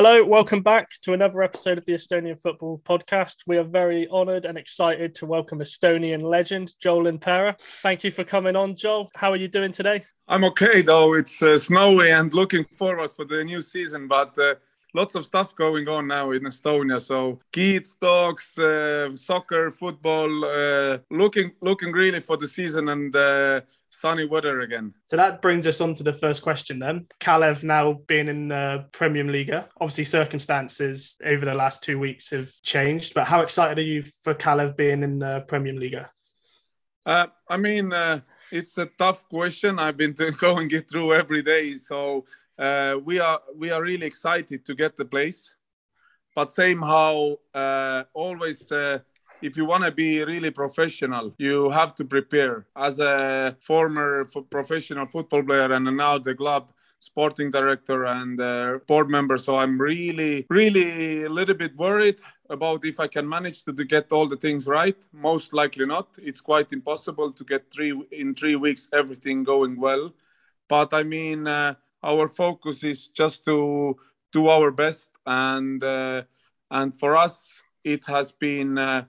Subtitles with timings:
[0.00, 3.38] Hello, welcome back to another episode of the Estonian Football Podcast.
[3.48, 7.56] We are very honoured and excited to welcome Estonian legend Joel Lindpere.
[7.82, 9.10] Thank you for coming on, Joel.
[9.16, 10.04] How are you doing today?
[10.28, 11.14] I'm okay, though.
[11.14, 14.54] It's uh, snowy and looking forward for the new season, but uh,
[14.94, 17.00] lots of stuff going on now in Estonia.
[17.00, 23.60] So kids, dogs, uh, soccer, football, uh, looking looking really for the season and uh,
[23.90, 24.94] sunny weather again.
[25.04, 27.06] So that brings us on to the first question then.
[27.20, 32.50] Kalev now being in the Premier League, obviously circumstances over the last two weeks have
[32.62, 35.98] changed, but how excited are you for Kalev being in the Premier League?
[37.06, 38.20] Uh, I mean, uh,
[38.52, 39.78] it's a tough question.
[39.78, 42.26] I've been going it through every day, so
[42.58, 45.54] uh, we are we are really excited to get the place.
[46.34, 48.98] But same how uh, always uh,
[49.42, 52.66] if you want to be really professional, you have to prepare.
[52.76, 59.08] As a former professional football player and now the club sporting director and uh, board
[59.08, 62.20] member, so I'm really, really a little bit worried
[62.50, 65.06] about if I can manage to, get all the things right.
[65.12, 66.18] Most likely not.
[66.20, 70.12] It's quite impossible to get three in three weeks everything going well.
[70.68, 73.96] But I mean, uh, our focus is just to
[74.32, 76.22] do our best, and uh,
[76.70, 79.04] and for us, it has been uh,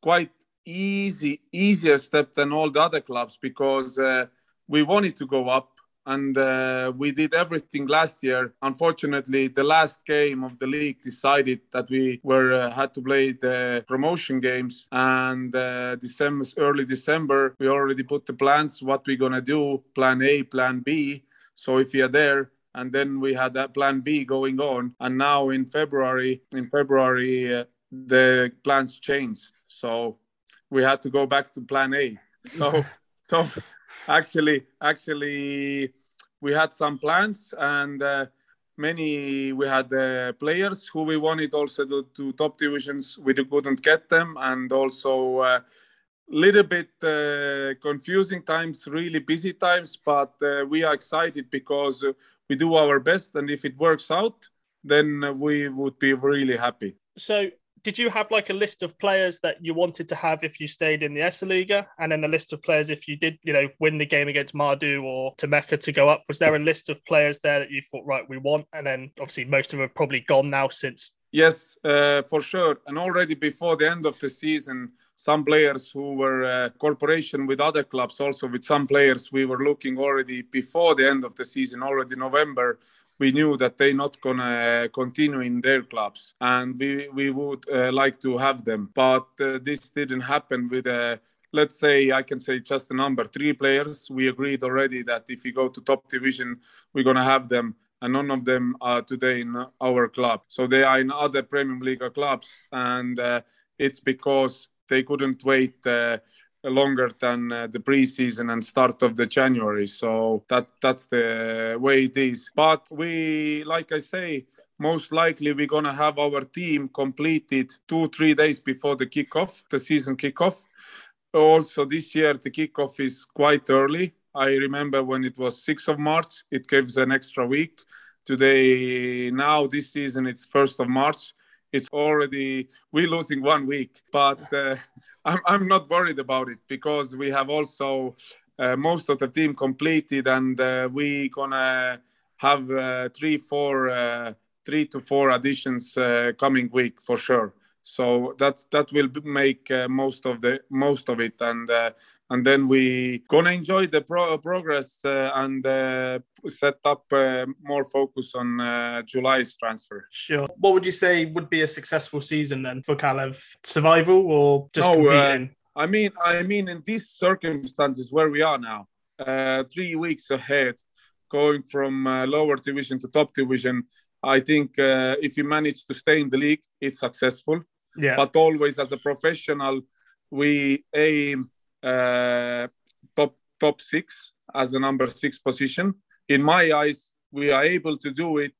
[0.00, 0.30] quite
[0.64, 4.26] easy, easier step than all the other clubs because uh,
[4.68, 5.70] we wanted to go up
[6.06, 8.54] and uh, we did everything last year.
[8.62, 13.32] Unfortunately, the last game of the league decided that we were uh, had to play
[13.32, 19.16] the promotion games, and uh, December, early December, we already put the plans what we're
[19.16, 21.24] gonna do, plan A, plan B.
[21.54, 25.50] So if you're there, and then we had that plan B going on, and now
[25.50, 29.52] in February, in February, uh, the plans changed.
[29.66, 30.18] So
[30.70, 32.18] we had to go back to plan A.
[32.46, 32.84] So
[33.22, 33.46] so
[34.08, 35.92] actually actually
[36.40, 38.26] we had some plans and uh,
[38.76, 43.82] many we had uh, players who we wanted also to, to, top divisions we couldn't
[43.82, 45.60] get them and also uh,
[46.30, 52.04] little bit uh, confusing times really busy times but uh, we are excited because
[52.48, 54.48] we do our best and if it works out
[54.84, 57.50] then we would be really happy so
[57.82, 60.66] did you have like a list of players that you wanted to have if you
[60.66, 63.68] stayed in the Esiliiga, and then a list of players if you did, you know,
[63.78, 66.24] win the game against Maardu or Tammeka to go up?
[66.28, 68.66] Was there a list of players there that you thought, right, we want?
[68.72, 71.12] And then obviously most of them are probably gone now since.
[71.32, 72.80] Yes, uh, for sure.
[72.86, 77.60] And already before the end of the season, some players who were uh, corporation with
[77.60, 81.44] other clubs, also with some players we were looking already before the end of the
[81.44, 82.78] season, already November,
[83.18, 87.92] we knew that they're not gonna continue in their clubs, and we we would uh,
[87.92, 88.90] like to have them.
[88.94, 91.16] But uh, this didn't happen with uh,
[91.52, 94.10] let's say I can say just the number three players.
[94.10, 96.60] We agreed already that if we go to top division,
[96.94, 100.40] we're gonna have them, and none of them are today in our club.
[100.48, 103.42] So they are in other Premium League clubs, and uh,
[103.78, 105.86] it's because they couldn't wait.
[105.86, 106.18] Uh,
[106.64, 109.86] longer than uh, the preseason and start of the January.
[109.86, 112.50] So that that's the way it is.
[112.54, 114.46] But we, like I say,
[114.78, 119.78] most likely we're gonna have our team completed two three days before the kickoff, the
[119.78, 120.64] season kickoff.
[121.32, 124.12] Also, this year the kickoff is quite early.
[124.34, 127.80] I remember when it was 6th of March, it gives an extra week.
[128.24, 131.34] Today, now this season, it's 1st of March
[131.72, 134.76] it's already we're losing one week but uh,
[135.24, 138.16] I'm, I'm not worried about it because we have also
[138.58, 142.00] uh, most of the team completed and uh, we gonna
[142.36, 144.32] have uh, three four uh,
[144.64, 149.88] three to four additions uh, coming week for sure so that that will make uh,
[149.88, 151.34] most of the most of it.
[151.40, 151.90] And uh,
[152.28, 157.84] and then we gonna enjoy the pro- progress uh, and uh, set up uh, more
[157.84, 160.06] focus on uh, july's transfer.
[160.10, 160.46] Sure.
[160.58, 163.42] What would you say would be a successful season then for kalev?
[163.64, 165.50] Survival or just no, competing?
[165.76, 168.86] I mean i mean in these circumstances where we are now
[169.72, 170.74] three weeks ahead
[171.30, 173.84] going from lower division to top division
[174.22, 177.62] I think uh, if you manage to stay in the league, it's successful.
[177.96, 178.16] Yeah.
[178.16, 179.82] But always as a professional,
[180.30, 181.50] we aim
[181.82, 182.68] uh,
[183.16, 185.94] top top six as the number six position.
[186.28, 188.54] In my eyes, we are able to do it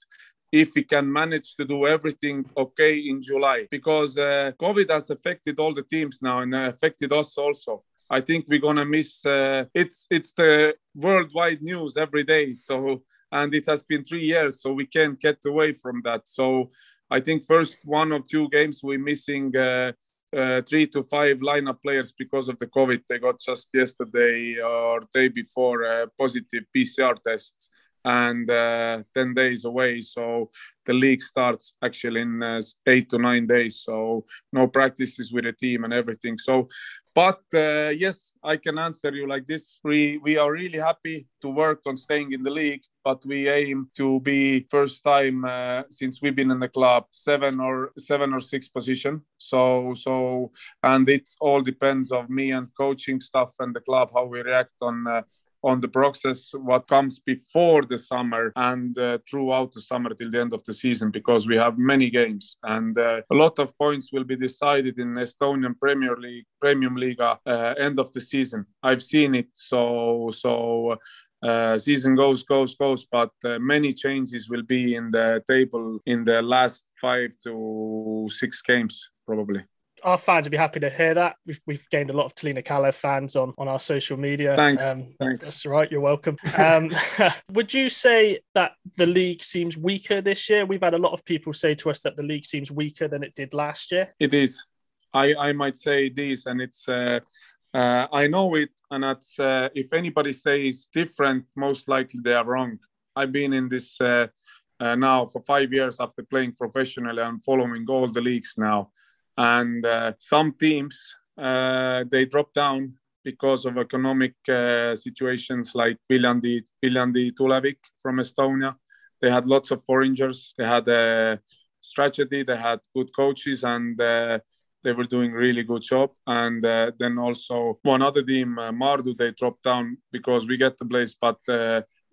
[0.53, 5.59] if we can manage to do everything okay in July because uh, COVID has affected
[5.59, 7.85] all the teams now and affected us also.
[8.11, 9.25] I think we're gonna miss.
[9.25, 12.53] Uh, it's it's the worldwide news every day.
[12.55, 13.03] So
[13.33, 16.29] and it has been three years, so we can't get away from that.
[16.29, 16.71] So
[17.11, 19.57] I think first one or two games we're missing.
[19.57, 19.93] Uh,
[20.37, 23.03] uh, three to five lineup players because of the COVID.
[23.09, 27.69] They got just yesterday or day before uh, positive PCR tests,
[28.05, 30.01] and uh, 10 days away.
[30.01, 30.51] So
[30.87, 33.81] the league starts actually in uh, eight to nine days.
[33.81, 36.39] So no practices with the team and everything.
[36.39, 36.69] So,
[37.15, 39.81] but uh, yes, I can answer you like this.
[39.85, 43.91] We, we are really happy to work on staying in the league, but we aim
[43.97, 48.41] to be first time uh, since we've been in the club seven or seven or
[48.41, 49.23] six position.
[49.39, 50.53] So, so,
[50.83, 54.75] and it all depends of me and coaching stuff and the club, how we react
[54.81, 55.23] on uh,
[55.63, 60.41] on the process what comes before the summer and uh, throughout the summer till the
[60.41, 64.13] end of the season because we have many games and uh, a lot of points
[64.13, 68.65] will be decided in Estonian Premier League Premium liiga uh, end of the season.
[68.83, 70.97] I've seen it so so
[71.43, 76.25] uh, season goes goes goes but uh, many changes will be in the table in
[76.25, 79.63] the last 5 to 6 games probably
[80.05, 81.37] our fans would be happy to hear that.
[81.47, 84.57] We've, we've gained a lot of Tallinna Kalev fans on, on our social media.
[84.57, 84.85] Thanks.
[84.85, 85.45] Um, Thanks.
[85.45, 85.91] That's right.
[85.91, 86.37] You're welcome.
[86.57, 86.91] Um,
[87.53, 90.67] would you say that the league seems weaker this year?
[90.67, 93.23] We've had a lot of people say to us that the league seems weaker than
[93.23, 94.15] it did last year.
[94.19, 94.65] It is.
[95.13, 96.89] I, I might say this, and it's.
[96.89, 97.21] Uh,
[97.73, 102.35] uh, I know it, and that's uh, if anybody says it's different, most likely they
[102.35, 102.79] are wrong.
[103.15, 104.27] I've been in this uh,
[104.81, 108.91] uh, now for five years after playing professionally and following all the leagues now
[109.41, 112.93] and uh, some teams uh, they drop down
[113.25, 118.75] because of economic uh, situations like Viljandi, Viljandi Tulevik from Estonia.
[119.23, 120.55] They had lots of foreigners.
[120.59, 121.41] They had a
[121.81, 122.43] strategy.
[122.43, 124.39] They had good coaches, and uh,
[124.85, 126.11] they were doing really good job.
[126.27, 130.77] And uh, then also one other team, uh, Maardu, they dropped down because we get
[130.79, 131.39] the place, but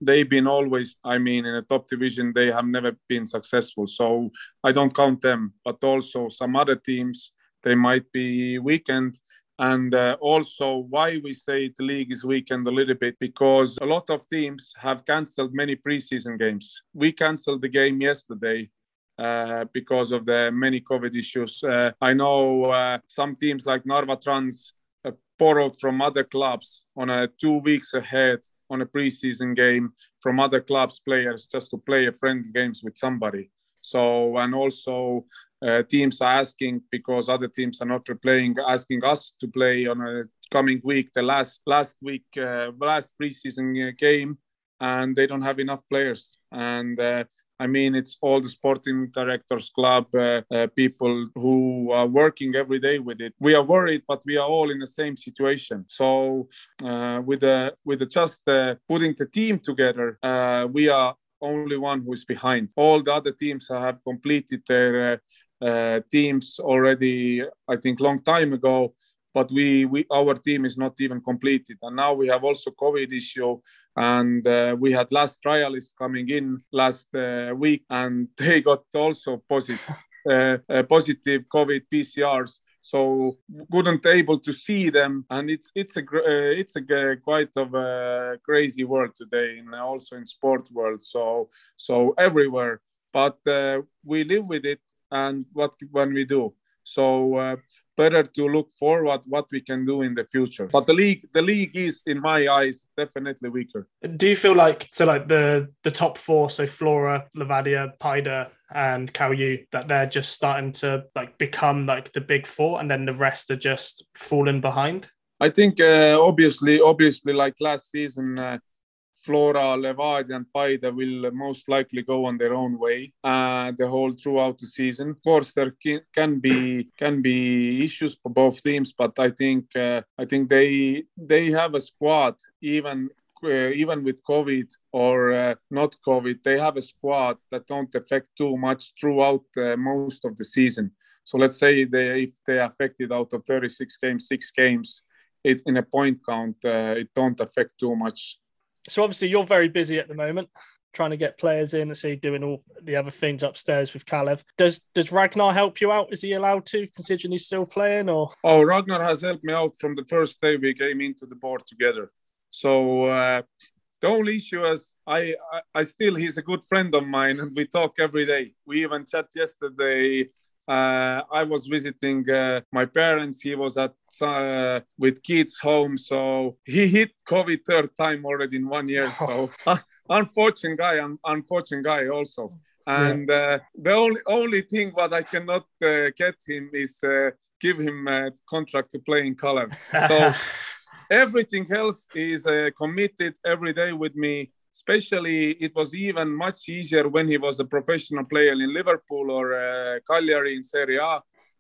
[0.02, 3.88] they've been always i mean in a top division they have never been successful.
[3.88, 4.32] So
[4.64, 7.32] i don't count them but also some other teams
[7.64, 9.20] they might be weakened.
[9.60, 13.86] And uh, also why we say the league is weakened a little bit because a
[13.86, 16.84] lot of teams have cancelled many preseason games.
[16.94, 18.70] We canceled the game yesterday
[19.18, 21.64] uh, because of the many covid issues.
[21.64, 24.74] Uh, i know uh, some teams like narva trans
[25.38, 30.62] borrowed from other clubs on a two weeks ahead on a preseason game from other
[30.62, 33.50] clubs players just to play a friendly games with somebody.
[33.82, 35.26] So and also
[35.66, 40.02] uh, teams are asking because other teams are not playing asking us to play on
[40.02, 44.38] a coming week the last last week uh, last preseason game
[44.80, 46.38] and they don't have enough players.
[46.52, 47.24] And uh,
[47.60, 52.80] I mean, it's all the sporting directors club uh, uh, people who are working every
[52.80, 53.34] day with it.
[53.40, 55.86] We are worried, but we are all in the same situation.
[55.88, 56.50] So
[56.84, 61.78] uh, with the with the just uh, putting the team together, uh, we are only
[61.78, 62.72] one who is behind.
[62.76, 65.22] All the other teams have completed their
[65.62, 67.44] uh, teams already.
[67.68, 68.94] I think long time ago
[69.38, 71.78] but we, we our team is not even completed.
[71.84, 73.54] And now we have also covid issue
[73.96, 79.32] and uh, we had last trialists coming in last uh, week and they got also
[79.48, 79.96] positive
[80.34, 82.52] uh, uh, positive covid pcrs
[82.82, 83.00] so
[83.72, 86.84] couldn't able to see them and it's it's a uh, it's a
[87.30, 87.90] quite of a
[88.48, 91.50] crazy world today and also in sports world so
[91.88, 91.96] so
[92.28, 92.76] everywhere.
[93.14, 93.82] But uh,
[94.12, 96.54] we live with it and what when we do.
[96.84, 97.06] So
[97.36, 97.56] uh,
[97.98, 100.68] better to look forward what we can do in the future.
[100.68, 103.88] But the league, the league is, in my eyes, definitely weaker.
[104.16, 109.14] Do you feel like so like the the top four, so Flora, Levadia, Paide, and
[109.14, 113.14] Kalju, that they're just starting to like become like the big four, and then the
[113.14, 115.10] rest are just falling behind?
[115.40, 118.40] I think uh, obviously, obviously, like last season.
[118.40, 118.60] Uh,
[119.24, 124.12] Flora, Levadia, and Paide will most likely go on their own way uh, the whole
[124.12, 125.10] throughout the season.
[125.10, 125.74] Of course, there
[126.14, 131.04] can be can be issues for both teams, but I think uh, I think they
[131.18, 133.10] they have a squad even
[133.44, 138.30] uh, even with COVID or uh, not COVID, they have a squad that don't affect
[138.36, 140.92] too much throughout uh, most of the season.
[141.24, 145.02] So let's say they, if they affected out of 36 games, six games,
[145.44, 148.40] it, in a point count, uh, it don't affect too much
[148.88, 150.50] so obviously you're very busy at the moment
[150.94, 154.44] trying to get players in and see doing all the other things upstairs with Kalev.
[154.58, 156.12] Does does Ragnar help you out?
[156.12, 158.10] Is he allowed to, considering he's still playing?
[158.10, 161.36] Or oh, Ragnar has helped me out from the first day we came into the
[161.36, 162.12] board together.
[162.50, 163.44] So uh,
[164.02, 167.56] the only issue is I, I, I still he's a good friend of mine and
[167.56, 168.54] we talk every day.
[168.66, 170.30] We even chat yesterday
[170.68, 173.42] uh, I was visiting uh, my parents.
[173.42, 178.68] He was at uh, with kids home, so he hit COVID third time already in
[178.68, 179.10] one year.
[179.12, 179.50] So
[180.10, 182.60] unfortunate guy, un- unfortunate guy also.
[182.86, 183.36] And yeah.
[183.36, 187.32] Uh, the only only thing what I cannot uh, get him is uh,
[187.62, 189.74] give him a contract to play in Kalev.
[190.08, 190.34] So
[191.12, 192.46] everything else is
[192.78, 197.66] committed every day with me especially it was even much easier when he was a
[197.76, 201.14] professional player in Liverpool or uh, Cagliari in Serie A,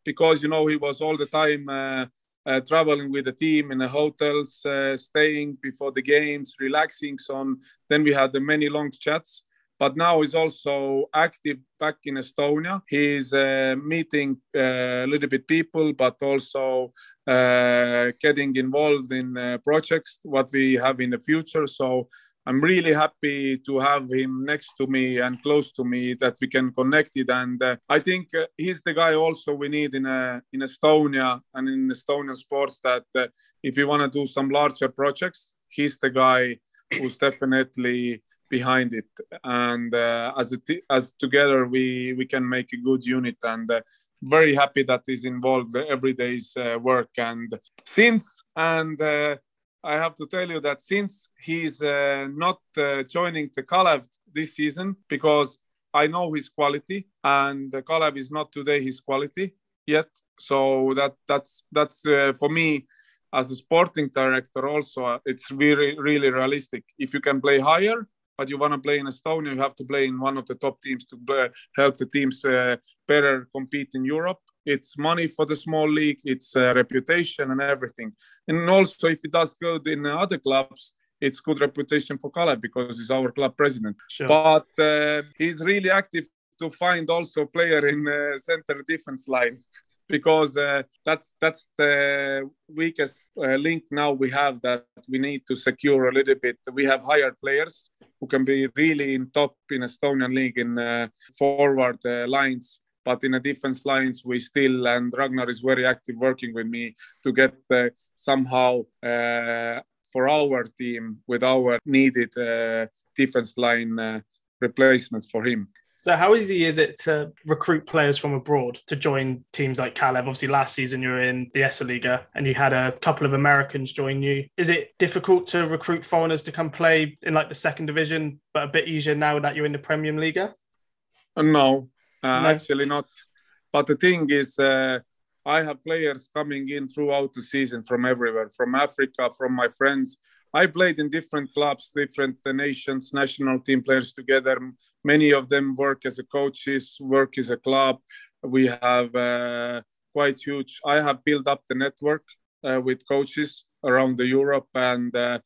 [0.06, 2.06] because you know he was all the time uh,
[2.50, 7.18] uh, traveling with the team in the hotels, uh, staying before the games, relaxing.
[7.18, 7.56] So
[7.90, 9.44] then we had the many long chats.
[9.80, 12.82] But now he's also active back in Estonia.
[12.88, 16.94] He's uh, meeting uh, a little bit people, but also
[18.26, 19.28] getting involved in
[19.64, 21.68] projects what we have in the future.
[21.68, 22.08] So
[22.48, 26.48] I'm really happy to have him next to me and close to me that we
[26.48, 27.30] can connect it.
[27.30, 31.42] And uh, I think uh, he's the guy also we need in uh, in Estonia
[31.54, 33.28] and in Estonian sports that uh,
[33.62, 36.58] if you want to do some larger projects, he's the guy
[36.94, 39.12] who's definitely behind it.
[39.44, 43.40] And uh, as t- as together we we can make a good unit.
[43.44, 43.82] And uh,
[44.24, 47.10] very happy that he's involved every day's work.
[47.18, 48.98] And since and
[49.84, 54.56] I have to tell you that since he's uh, not uh, joining the Kalev this
[54.56, 55.60] season, because
[55.94, 59.56] I know his quality, and the Kalev is not today his quality
[59.86, 60.10] yet.
[60.40, 62.86] So that that's that's uh, for me
[63.34, 64.68] as a sporting director.
[64.68, 66.84] Also, uh, it's really really realistic.
[66.98, 68.08] If you can play higher,
[68.38, 70.56] but you want to play in Estonia, you have to play in one of the
[70.56, 72.76] top teams to help the teams uh,
[73.08, 78.12] better compete in Europe it's money for the small league, it's uh, reputation and everything.
[78.48, 83.00] And also, if it does good in other clubs, it's good reputation for Kalev because
[83.00, 83.96] he's our club president.
[84.10, 84.28] Sure.
[84.28, 86.26] But uh, he's really active
[86.60, 89.58] to find also player in uh, center defense line
[90.10, 95.56] because uh, that's that's the weakest uh, link now we have that we need to
[95.56, 96.58] secure a little bit.
[96.74, 101.08] We have hired players who can be really in top in Estonian league in uh,
[101.38, 106.18] forward uh, lines but in a defense lines we still and Ragnar is very active
[106.18, 108.72] working with me to get uh, somehow
[109.02, 109.80] uh,
[110.12, 112.86] for our team with our needed uh,
[113.16, 114.20] defense line uh,
[114.60, 115.70] replacements for him.
[115.96, 120.20] So, how easy is it to recruit players from abroad to join teams like Kalev?
[120.20, 123.92] Obviously, last season you were in the Esiliiga and you had a couple of Americans
[123.94, 124.46] join you.
[124.58, 128.64] Is it difficult to recruit foreigners to come play in like the second division, but
[128.66, 130.40] a bit easier now that you're in the Premier League?
[131.36, 131.90] No,
[132.24, 132.48] uh, no.
[132.50, 133.08] Actually, not.
[133.72, 135.00] But the thing is, uh,
[135.46, 140.18] I have players coming in throughout the season from everywhere, from Africa, from my friends.
[140.54, 144.58] I played in different clubs, different nations, national team players together.
[145.04, 147.98] Many of them work as a coaches, work as a club.
[148.44, 149.82] We have uh,
[150.14, 150.80] quite huge.
[150.86, 152.24] I have built up the network
[152.64, 155.40] uh, with coaches around the Europe, and uh,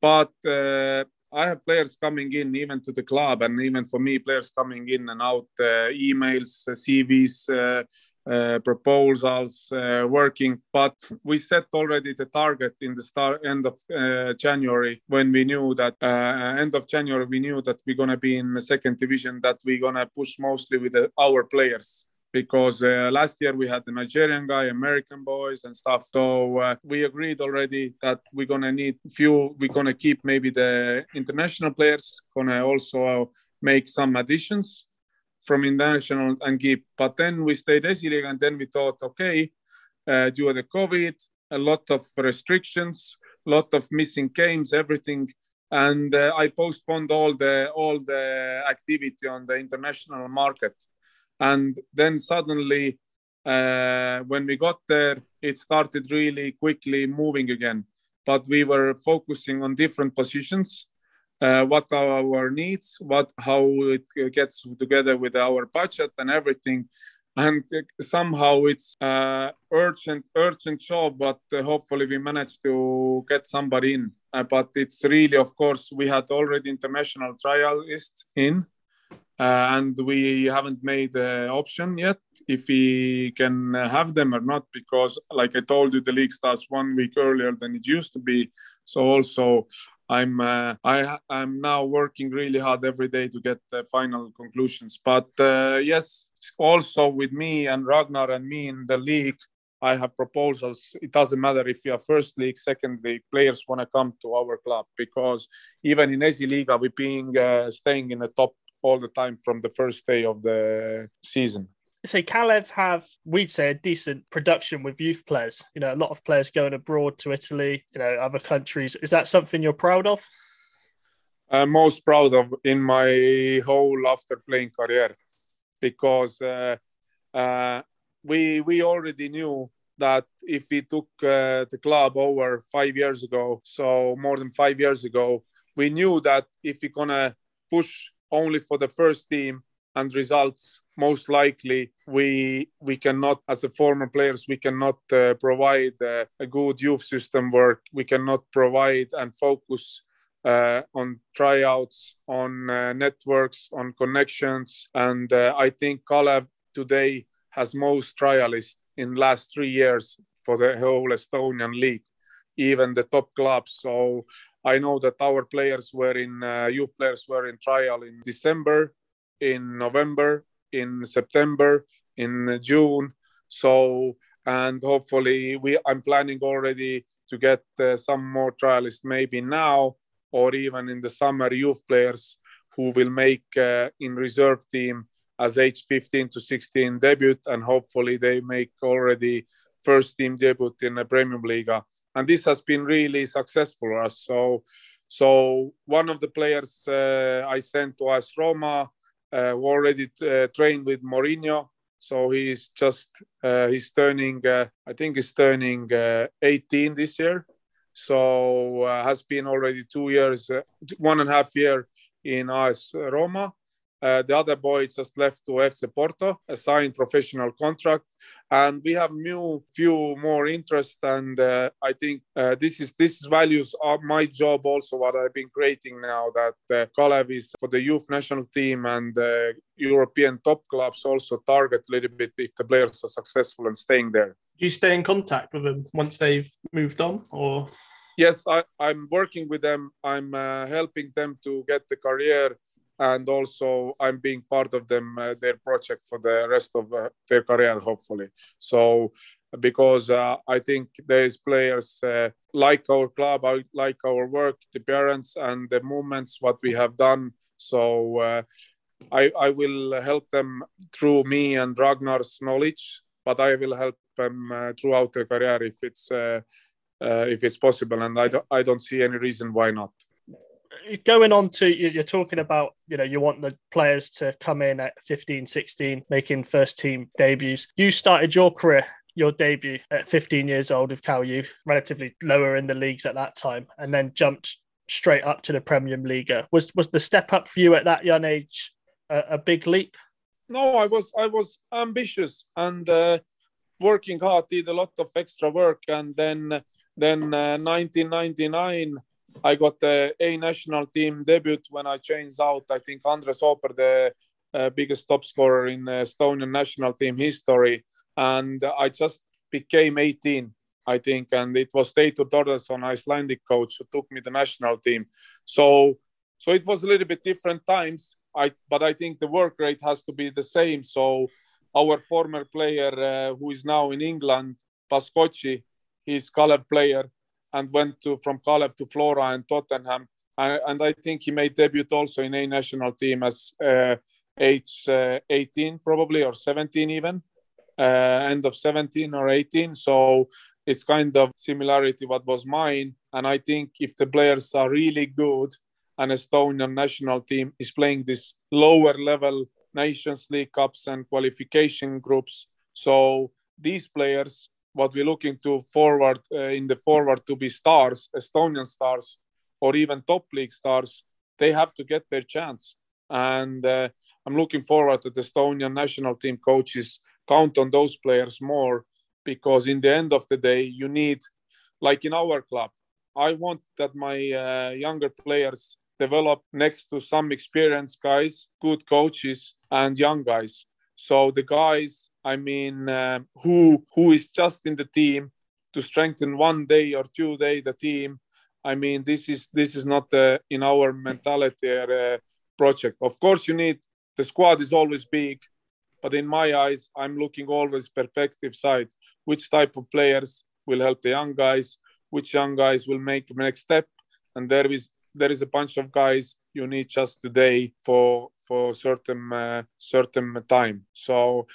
[0.00, 1.04] but uh,
[1.34, 4.88] I have players coming in even to the club, and even for me, players coming
[4.88, 7.84] in and out, uh, emails, uh, CVs, uh,
[8.30, 10.60] uh, proposals, uh, working.
[10.72, 15.44] But we set already the target in the start end of uh, January when we
[15.44, 19.40] knew that end of January we knew that we're gonna be in the second division,
[19.42, 23.82] that we're gonna push mostly with the, our players because uh, last year we had
[23.84, 26.06] the Nigerian guy, American boys and stuff.
[26.06, 29.54] So uh, we agreed already that we're gonna need few.
[29.58, 32.20] We're gonna keep maybe the international players.
[32.34, 34.86] Gonna also make some additions
[35.44, 36.86] from international and keep.
[36.96, 39.50] But then we stayed Esiliiga, and then we thought, okay,
[40.08, 41.14] uh, due to the COVID,
[41.50, 45.28] a lot of restrictions, a lot of missing games, everything
[45.72, 50.74] and uh, I postponed all the all the activity on the international market
[51.42, 52.98] and then suddenly
[53.44, 57.84] uh, when we got there it started really quickly moving again.
[58.24, 60.86] But we were focusing on different positions
[61.40, 63.64] uh, what are our needs what how
[63.96, 66.88] it gets together with our budget and everything.
[67.36, 67.64] And
[68.00, 74.12] somehow it's uh, urgent urgent job but uh, hopefully we managed to get somebody in.
[74.32, 78.64] Uh, but it's really of course we had already international trialists in
[79.42, 84.64] uh, and we haven't made an option yet if we can have them or not
[84.72, 88.20] because like i told you the league starts one week earlier than it used to
[88.20, 88.38] be
[88.84, 89.66] so also
[90.08, 95.00] i'm uh, i i'm now working really hard every day to get the final conclusions
[95.04, 99.42] but uh, yes also with me and ragnar and me in the league
[99.84, 100.94] I have proposals.
[101.02, 103.22] It doesn't matter if you are first league, second league.
[103.32, 105.48] Players want to come to our club because
[105.82, 108.52] even in Esiliiga, we're being uh, staying in the top
[108.82, 111.68] all the time from the first day of the season.
[112.04, 115.62] So Kalev have, we'd say, a decent production with youth players.
[115.74, 118.96] You know, a lot of players going abroad to Italy, you know, other countries.
[118.96, 120.26] Is that something you're proud of?
[121.48, 125.14] I'm most proud of in my whole after playing career,
[125.80, 126.76] because uh,
[127.34, 127.82] uh,
[128.24, 133.60] we we already knew that if we took uh, the club over five years ago,
[133.62, 135.44] so more than five years ago,
[135.76, 137.36] we knew that if we're gonna
[137.70, 139.62] push only for the first team
[139.94, 145.94] and results most likely we we cannot as a former players we cannot uh, provide
[146.02, 147.80] uh, a good youth system work.
[147.92, 150.02] We cannot provide and focus
[150.44, 154.88] uh, on tryouts on uh, networks on connections.
[154.94, 160.76] And uh, i think kalev today has most trialists in last three years for the
[160.78, 162.04] whole estonian league
[162.56, 163.78] even the top clubs.
[163.80, 164.24] So
[164.64, 168.94] i know that our players were in uh, youth players were in trial in december
[169.40, 173.12] in november in September, in June.
[173.48, 179.96] So and hopefully we I'm planning already to get uh, some more trialists maybe now
[180.32, 182.38] or even in the summer youth players
[182.74, 185.06] who will make uh, in reserve team
[185.38, 189.44] as age 15 to 16 debut and hopefully they make already
[189.84, 191.70] first team debut in the premium league
[192.14, 194.62] and this has been really successful for us so
[195.08, 198.90] so one of the players uh, i sent to AS Roma
[199.32, 201.68] uh, already uh, trained with Mourinho.
[201.98, 203.10] So he's just
[203.42, 205.88] uh, he's turning I think he's turning
[206.42, 207.46] 18 this year.
[207.94, 210.50] So has been already two years,
[210.98, 211.88] one and a half year
[212.24, 213.52] in AS Roma
[214.02, 218.04] uh, the other boy just left to FC Porto, a signed professional contract,
[218.50, 220.98] and we have new few more interest.
[221.02, 225.34] And uh, I think uh, this is this values are my job also what I've
[225.34, 226.30] been creating now.
[226.34, 231.42] That uh, Kalev is for the youth national team and uh, European top clubs also
[231.46, 234.36] target a little bit if the players are successful and staying there.
[234.58, 237.68] Do you stay in contact with them once they've moved on, or?
[238.18, 239.90] Yes, I, am working with them.
[240.04, 242.58] I'm uh, helping them to get the career
[243.02, 247.08] and also I'm being part of them uh, their project for the rest of uh,
[247.28, 248.28] their career, hopefully.
[248.58, 249.12] So
[249.58, 253.42] because uh, I think there's players uh, like our club,
[253.74, 257.32] like our work, the parents and the movements what we have done.
[257.56, 257.80] So
[258.20, 258.42] uh,
[259.10, 260.62] I, I will help them
[260.94, 265.78] through me and Ragnar's knowledge, but I will help them uh, throughout their career if
[265.82, 266.08] it's
[267.34, 269.90] if it's possible, and I don't I don't see any reason why not
[271.04, 274.80] going on to you're talking about you know you want the players to come in
[274.80, 280.48] at 15 16 making first team debuts you started your career your debut at 15
[280.48, 284.12] years old with Cal Youth, relatively lower in the leagues at that time, and then
[284.14, 284.58] jumped
[284.88, 286.32] straight up to the Premier League.
[286.50, 288.72] Was was the step up for you at that young age
[289.10, 289.96] a, a big leap?
[290.48, 293.18] No, I was I was ambitious and uh,
[293.80, 294.46] working hard.
[294.48, 296.62] Did a lot of extra work, and then
[296.96, 298.96] then uh, 1999
[299.44, 302.64] I got the A national team debut when I changed out.
[302.70, 304.12] I think Andres Oper, the
[304.54, 307.84] uh, biggest top scorer in Estonian national team history,
[308.16, 310.52] and I just became 18,
[310.86, 315.06] I think, and it was Teitur Thordarson, Icelandic coach, who took me the national team.
[315.44, 315.98] So,
[316.38, 318.16] so it was a little bit different times.
[318.34, 320.82] I, but I think the work rate has to be the same.
[320.82, 321.28] So,
[321.74, 324.56] our former player, uh, who is now in England,
[324.90, 325.62] Paskotši,
[326.04, 327.10] he's Kalev player
[327.52, 330.08] and went to from Kalev to Flora and Tottenham.
[330.38, 333.96] And, and I think he made debut also in a national team as uh,
[334.38, 337.22] age uh, 18 probably or 17 even,
[337.78, 339.74] uh, end of 17 or 18.
[339.74, 340.28] So
[340.66, 342.94] it's kind of similarity what was mine.
[343.12, 345.52] And I think if the players are really good,
[345.98, 352.46] an Estonian national team is playing this lower level Nations League cups and qualification groups.
[352.72, 358.08] So these players what we're looking to forward uh, in the forward to be stars,
[358.16, 359.18] Estonian stars,
[359.60, 361.04] or even top league stars,
[361.38, 362.76] they have to get their chance.
[363.10, 363.88] And uh,
[364.26, 368.84] I'm looking forward that the Estonian national team coaches count on those players more
[369.24, 371.20] because in the end of the day, you need,
[371.80, 372.70] like in our club,
[373.16, 379.54] I want that my uh, younger players develop next to some experienced guys, good coaches,
[379.70, 380.66] and young guys.
[380.96, 385.32] So the guys I mean, uh, who who is just in the team
[385.72, 388.20] to strengthen one day or two day the team.
[388.64, 392.18] I mean, this is this is not uh, in our mentality uh,
[392.56, 392.96] project.
[393.00, 393.78] Of course, you need
[394.16, 395.40] the squad is always big,
[396.00, 398.88] but in my eyes, I'm looking always perspective side.
[399.24, 401.78] Which type of players will help the young guys?
[402.10, 403.86] Which young guys will make the next step?
[404.36, 408.74] And there is there is a bunch of guys you need just today for for
[408.74, 410.84] certain uh, certain time.
[410.92, 411.46] So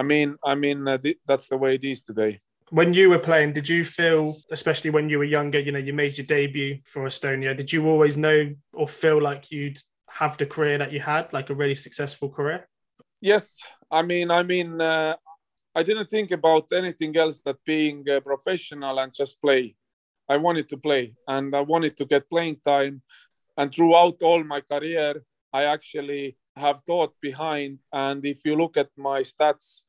[0.00, 2.32] I mean, I mean uh, th- that's the way it is today.
[2.70, 5.92] When you were playing, did you feel, especially when you were younger, you know, you
[5.92, 8.38] made your debut for Estonia, did you always know
[8.72, 9.78] or feel like you'd
[10.20, 12.60] have the career that you had, like a really successful career?
[13.20, 13.44] Yes,
[13.90, 15.14] I mean, I mean, uh,
[15.74, 19.64] I didn't think about anything else that being a professional and just play.
[20.34, 23.02] I wanted to play and I wanted to get playing time.
[23.60, 25.12] and throughout all my career,
[25.52, 27.78] I actually have thought behind.
[27.92, 29.84] And if you look at my stats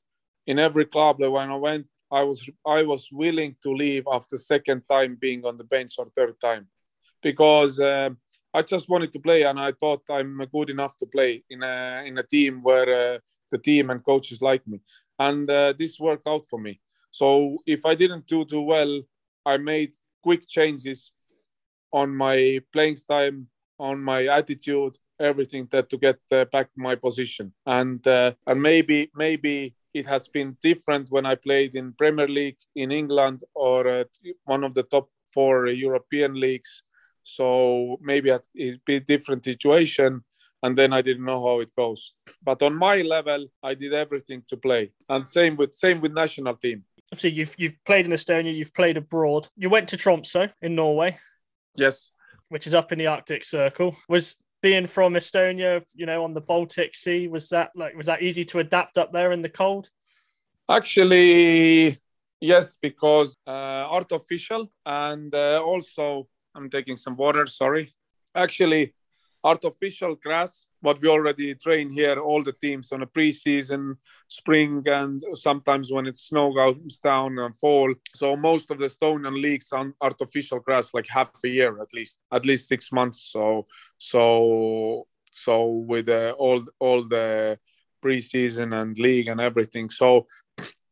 [0.48, 4.38] in every club that when I went, I was I was willing to leave after
[4.38, 6.68] second time being on the bench or third time,
[7.22, 8.10] because uh,
[8.54, 12.04] I just wanted to play and I thought I'm good enough to play in a
[12.06, 13.20] in a team where uh,
[13.52, 14.80] the team and coaches like me,
[15.18, 16.80] and uh, this worked out for me.
[17.12, 19.02] So if I didn't do too well,
[19.46, 21.14] I made quick changes
[21.92, 23.48] on my playing time,
[23.80, 27.54] on my attitude, everything that to get uh, back my position.
[27.66, 32.60] And uh, and maybe maybe it has been different when I played in Premier League
[32.76, 34.04] in England or uh,
[34.44, 36.84] one of the top four European leagues.
[37.24, 40.24] So maybe it'd be a different situation.
[40.64, 42.14] And then I didn't know how it goes.
[42.44, 44.92] But on my level, I did everything to play.
[45.08, 46.84] And same with same with national team.
[47.12, 49.48] Obviously, you've you've played in Estonia, you've played abroad.
[49.56, 51.18] You went to Tromsø in Norway.
[51.76, 52.12] Yes.
[52.50, 53.96] Which is up in the Arctic Circle.
[54.10, 58.24] Was being from Estonia, you know, on the Baltic Sea, was that like was that
[58.24, 59.92] easy to adapt up there in the cold?
[60.68, 61.96] Actually,
[62.42, 67.46] yes, because uh, artificial and uh, also I'm taking some water.
[67.46, 67.94] Sorry.
[68.34, 68.96] Actually,
[69.46, 73.96] artificial grass, what we already train here, all the teams on a preseason,
[74.28, 77.94] spring, and sometimes when it snow goes down and fall.
[78.16, 82.20] So most of the Estonian leagues on artificial grass, like half a year at least,
[82.32, 83.30] at least six months.
[83.32, 87.60] So so so with uh, all all the
[88.04, 89.90] preseason and league and everything.
[89.90, 90.26] So,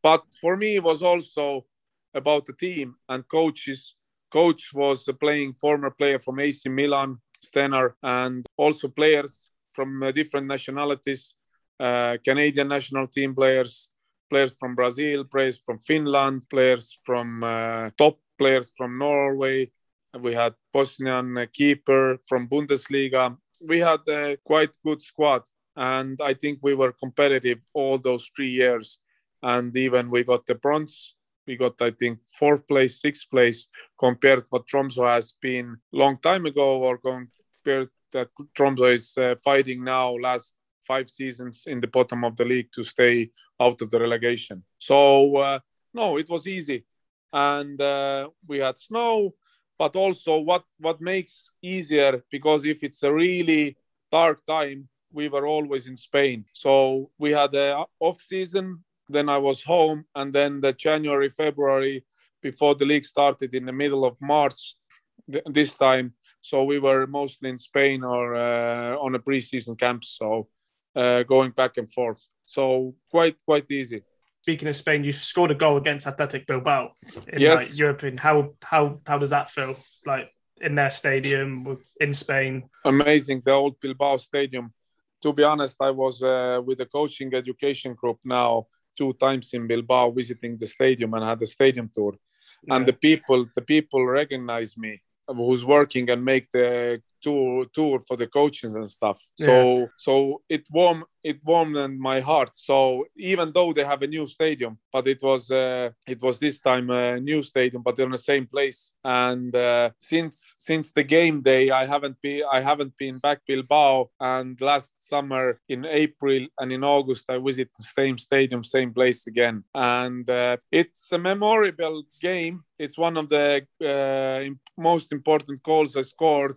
[0.02, 1.66] but for me, it was also
[2.14, 3.96] about the team and coaches.
[4.30, 10.46] Coach was playing former player from AC Milan Steinar, and also players from uh, different
[10.46, 11.34] nationalities,
[11.80, 13.88] uh, Canadian national team players,
[14.30, 19.70] players from Brazil, players from Finland, players from uh, top players from Norway.
[20.20, 23.36] We had Bosnian keeper from Bundesliga.
[23.60, 25.42] We had a quite good squad,
[25.76, 28.98] and I think we were competitive all those three years.
[29.42, 31.14] And even we got the bronze
[31.46, 36.46] we got I think fourth place, sixth place compared what Tromsø has been long time
[36.46, 38.28] ago, or compared that
[38.58, 40.54] Tromsø is uh, fighting now last
[40.86, 43.30] five seasons in the bottom of the league to stay
[43.60, 44.62] out of the relegation.
[44.78, 45.58] So uh,
[45.92, 46.84] no, it was easy,
[47.32, 49.34] and uh, we had snow,
[49.78, 53.76] but also what what makes easier because if it's a really
[54.10, 59.38] dark time, we were always in Spain, so we had a off season then I
[59.38, 62.04] was home, and then the January, February,
[62.42, 64.76] before the league started in the middle of March,
[65.30, 66.14] th- this time.
[66.40, 70.48] So we were mostly in Spain or uh, on a preseason camp, so
[70.94, 72.22] uh, going back and forth.
[72.44, 74.02] So quite quite easy.
[74.42, 76.92] Speaking of Spain, you scored a goal against Athletic Bilbao
[77.28, 77.58] in yes.
[77.58, 78.18] like, European.
[78.18, 79.76] How how how does that feel?
[80.04, 82.68] Like in their stadium in Spain?
[82.84, 84.72] Amazing, the old Bilbao stadium.
[85.22, 89.66] To be honest, I was uh, with the coaching education group now two times in
[89.66, 92.14] Bilbao visiting the stadium and had a stadium tour.
[92.62, 92.76] Yeah.
[92.76, 98.16] And the people, the people recognize me who's working and make the tour tour for
[98.16, 99.20] the coaches and stuff.
[99.36, 99.86] So yeah.
[99.96, 102.52] so it warm it warmed my heart.
[102.54, 106.60] So even though they have a new stadium, but it was uh, it was this
[106.60, 108.92] time a new stadium, but in the same place.
[109.02, 114.10] And uh, since since the game day, I haven't been I haven't been back Bilbao.
[114.20, 119.26] And last summer in April and in August, I visit the same stadium, same place
[119.26, 119.64] again.
[119.74, 122.64] And uh, it's a memorable game.
[122.78, 126.56] It's one of the uh, most important goals I scored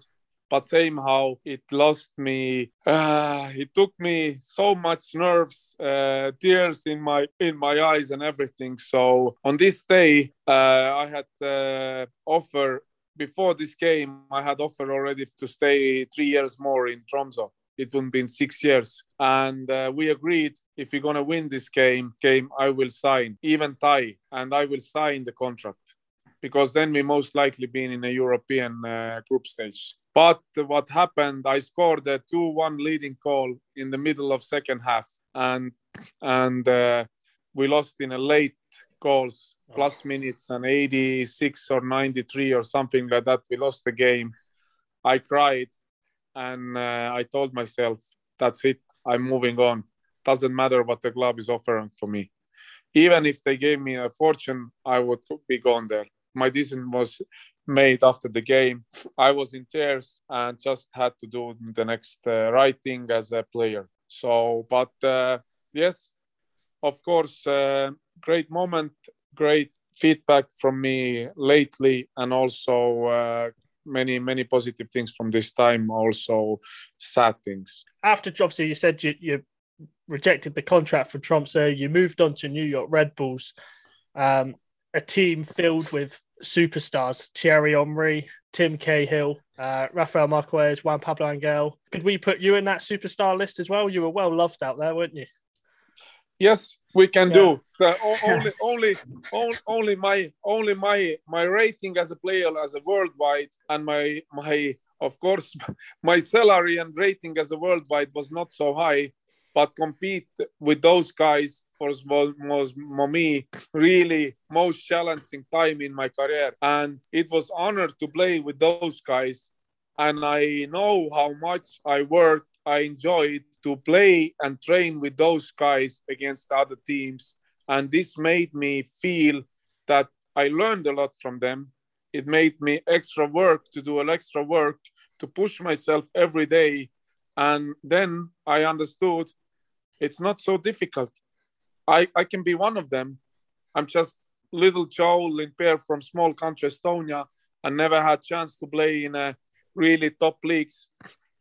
[0.50, 7.02] but somehow it lost me uh, it took me so much nerves uh, tears in
[7.02, 8.78] my in my eyes and everything.
[8.78, 12.84] So on this day uh, i had uh, offer
[13.16, 17.94] before this game i had offer already to stay three years more in tromso it
[17.94, 19.04] would have been six years.
[19.20, 23.38] And uh, we agreed if we're going to win this game game i will sign
[23.42, 25.96] even tie and i will sign the contract
[26.42, 31.46] because then we most likely been in a european uh, group stage but what happened?
[31.46, 35.72] I scored a two-one leading goal in the middle of second half, and
[36.24, 37.06] and uh,
[37.54, 38.66] we lost in a late
[39.00, 43.42] goals plus minutes and 86 or 93 or something like that.
[43.48, 44.34] We lost the game.
[45.04, 45.70] I cried,
[46.34, 48.00] and uh, I told myself,
[48.40, 48.82] "That's it.
[49.06, 49.84] I'm moving on.
[50.26, 52.32] Doesn't matter what the club is offering for me.
[52.96, 57.22] Even if they gave me a fortune, I would be gone there." My decision was
[57.66, 58.86] made after the game.
[59.18, 63.44] I was in tears and just had to do the next uh, writing as a
[63.44, 63.90] player.
[64.08, 65.40] So, but uh,
[65.74, 66.12] yes,
[66.82, 68.94] of course, uh, great moment,
[69.36, 73.50] great feedback from me lately, and also uh,
[73.88, 76.60] many many positive things from this time also
[76.98, 79.44] sad things after obviously you said you, you
[80.08, 83.54] rejected the contract for Tromsø you moved on to New York Red Bulls
[84.16, 84.56] um,
[84.98, 91.78] a team filled with superstars Thierry Henry Tim Cahill uh, Rafael Marquez Juan Pablo Angel.
[91.92, 93.90] Could we put you in that superstar list as well?
[93.90, 95.26] You were well loved out there weren't you?
[96.40, 97.34] Yes we can yeah.
[97.34, 97.96] do the,
[98.64, 98.96] only
[99.32, 104.22] only only my only my my rating as a player as a worldwide and my
[104.34, 105.56] my of course
[106.04, 109.12] my salary and rating as a worldwide was not so high
[109.58, 110.34] but compete
[110.68, 111.98] with those guys was
[112.54, 113.30] was for me
[113.74, 114.26] really
[114.60, 119.38] most challenging time in my career and it was honor to play with those guys
[120.06, 120.42] and i
[120.76, 126.52] know how much i worked I enjoyed to play and train with those guys against
[126.52, 127.36] other teams.
[127.70, 129.44] And this made me feel
[129.88, 131.72] that I learned a lot from them.
[132.12, 134.80] It made me extra work to do an extra work
[135.20, 136.90] to push myself every day.
[137.38, 139.28] And then I understood
[140.00, 141.12] it's not so difficult.
[141.88, 143.20] I, I can be one of them.
[143.76, 144.16] I'm just
[144.52, 147.26] little Joel Lindpere from small country Estonia
[147.64, 149.36] and never had chance to play in a
[149.76, 150.90] really top leagues,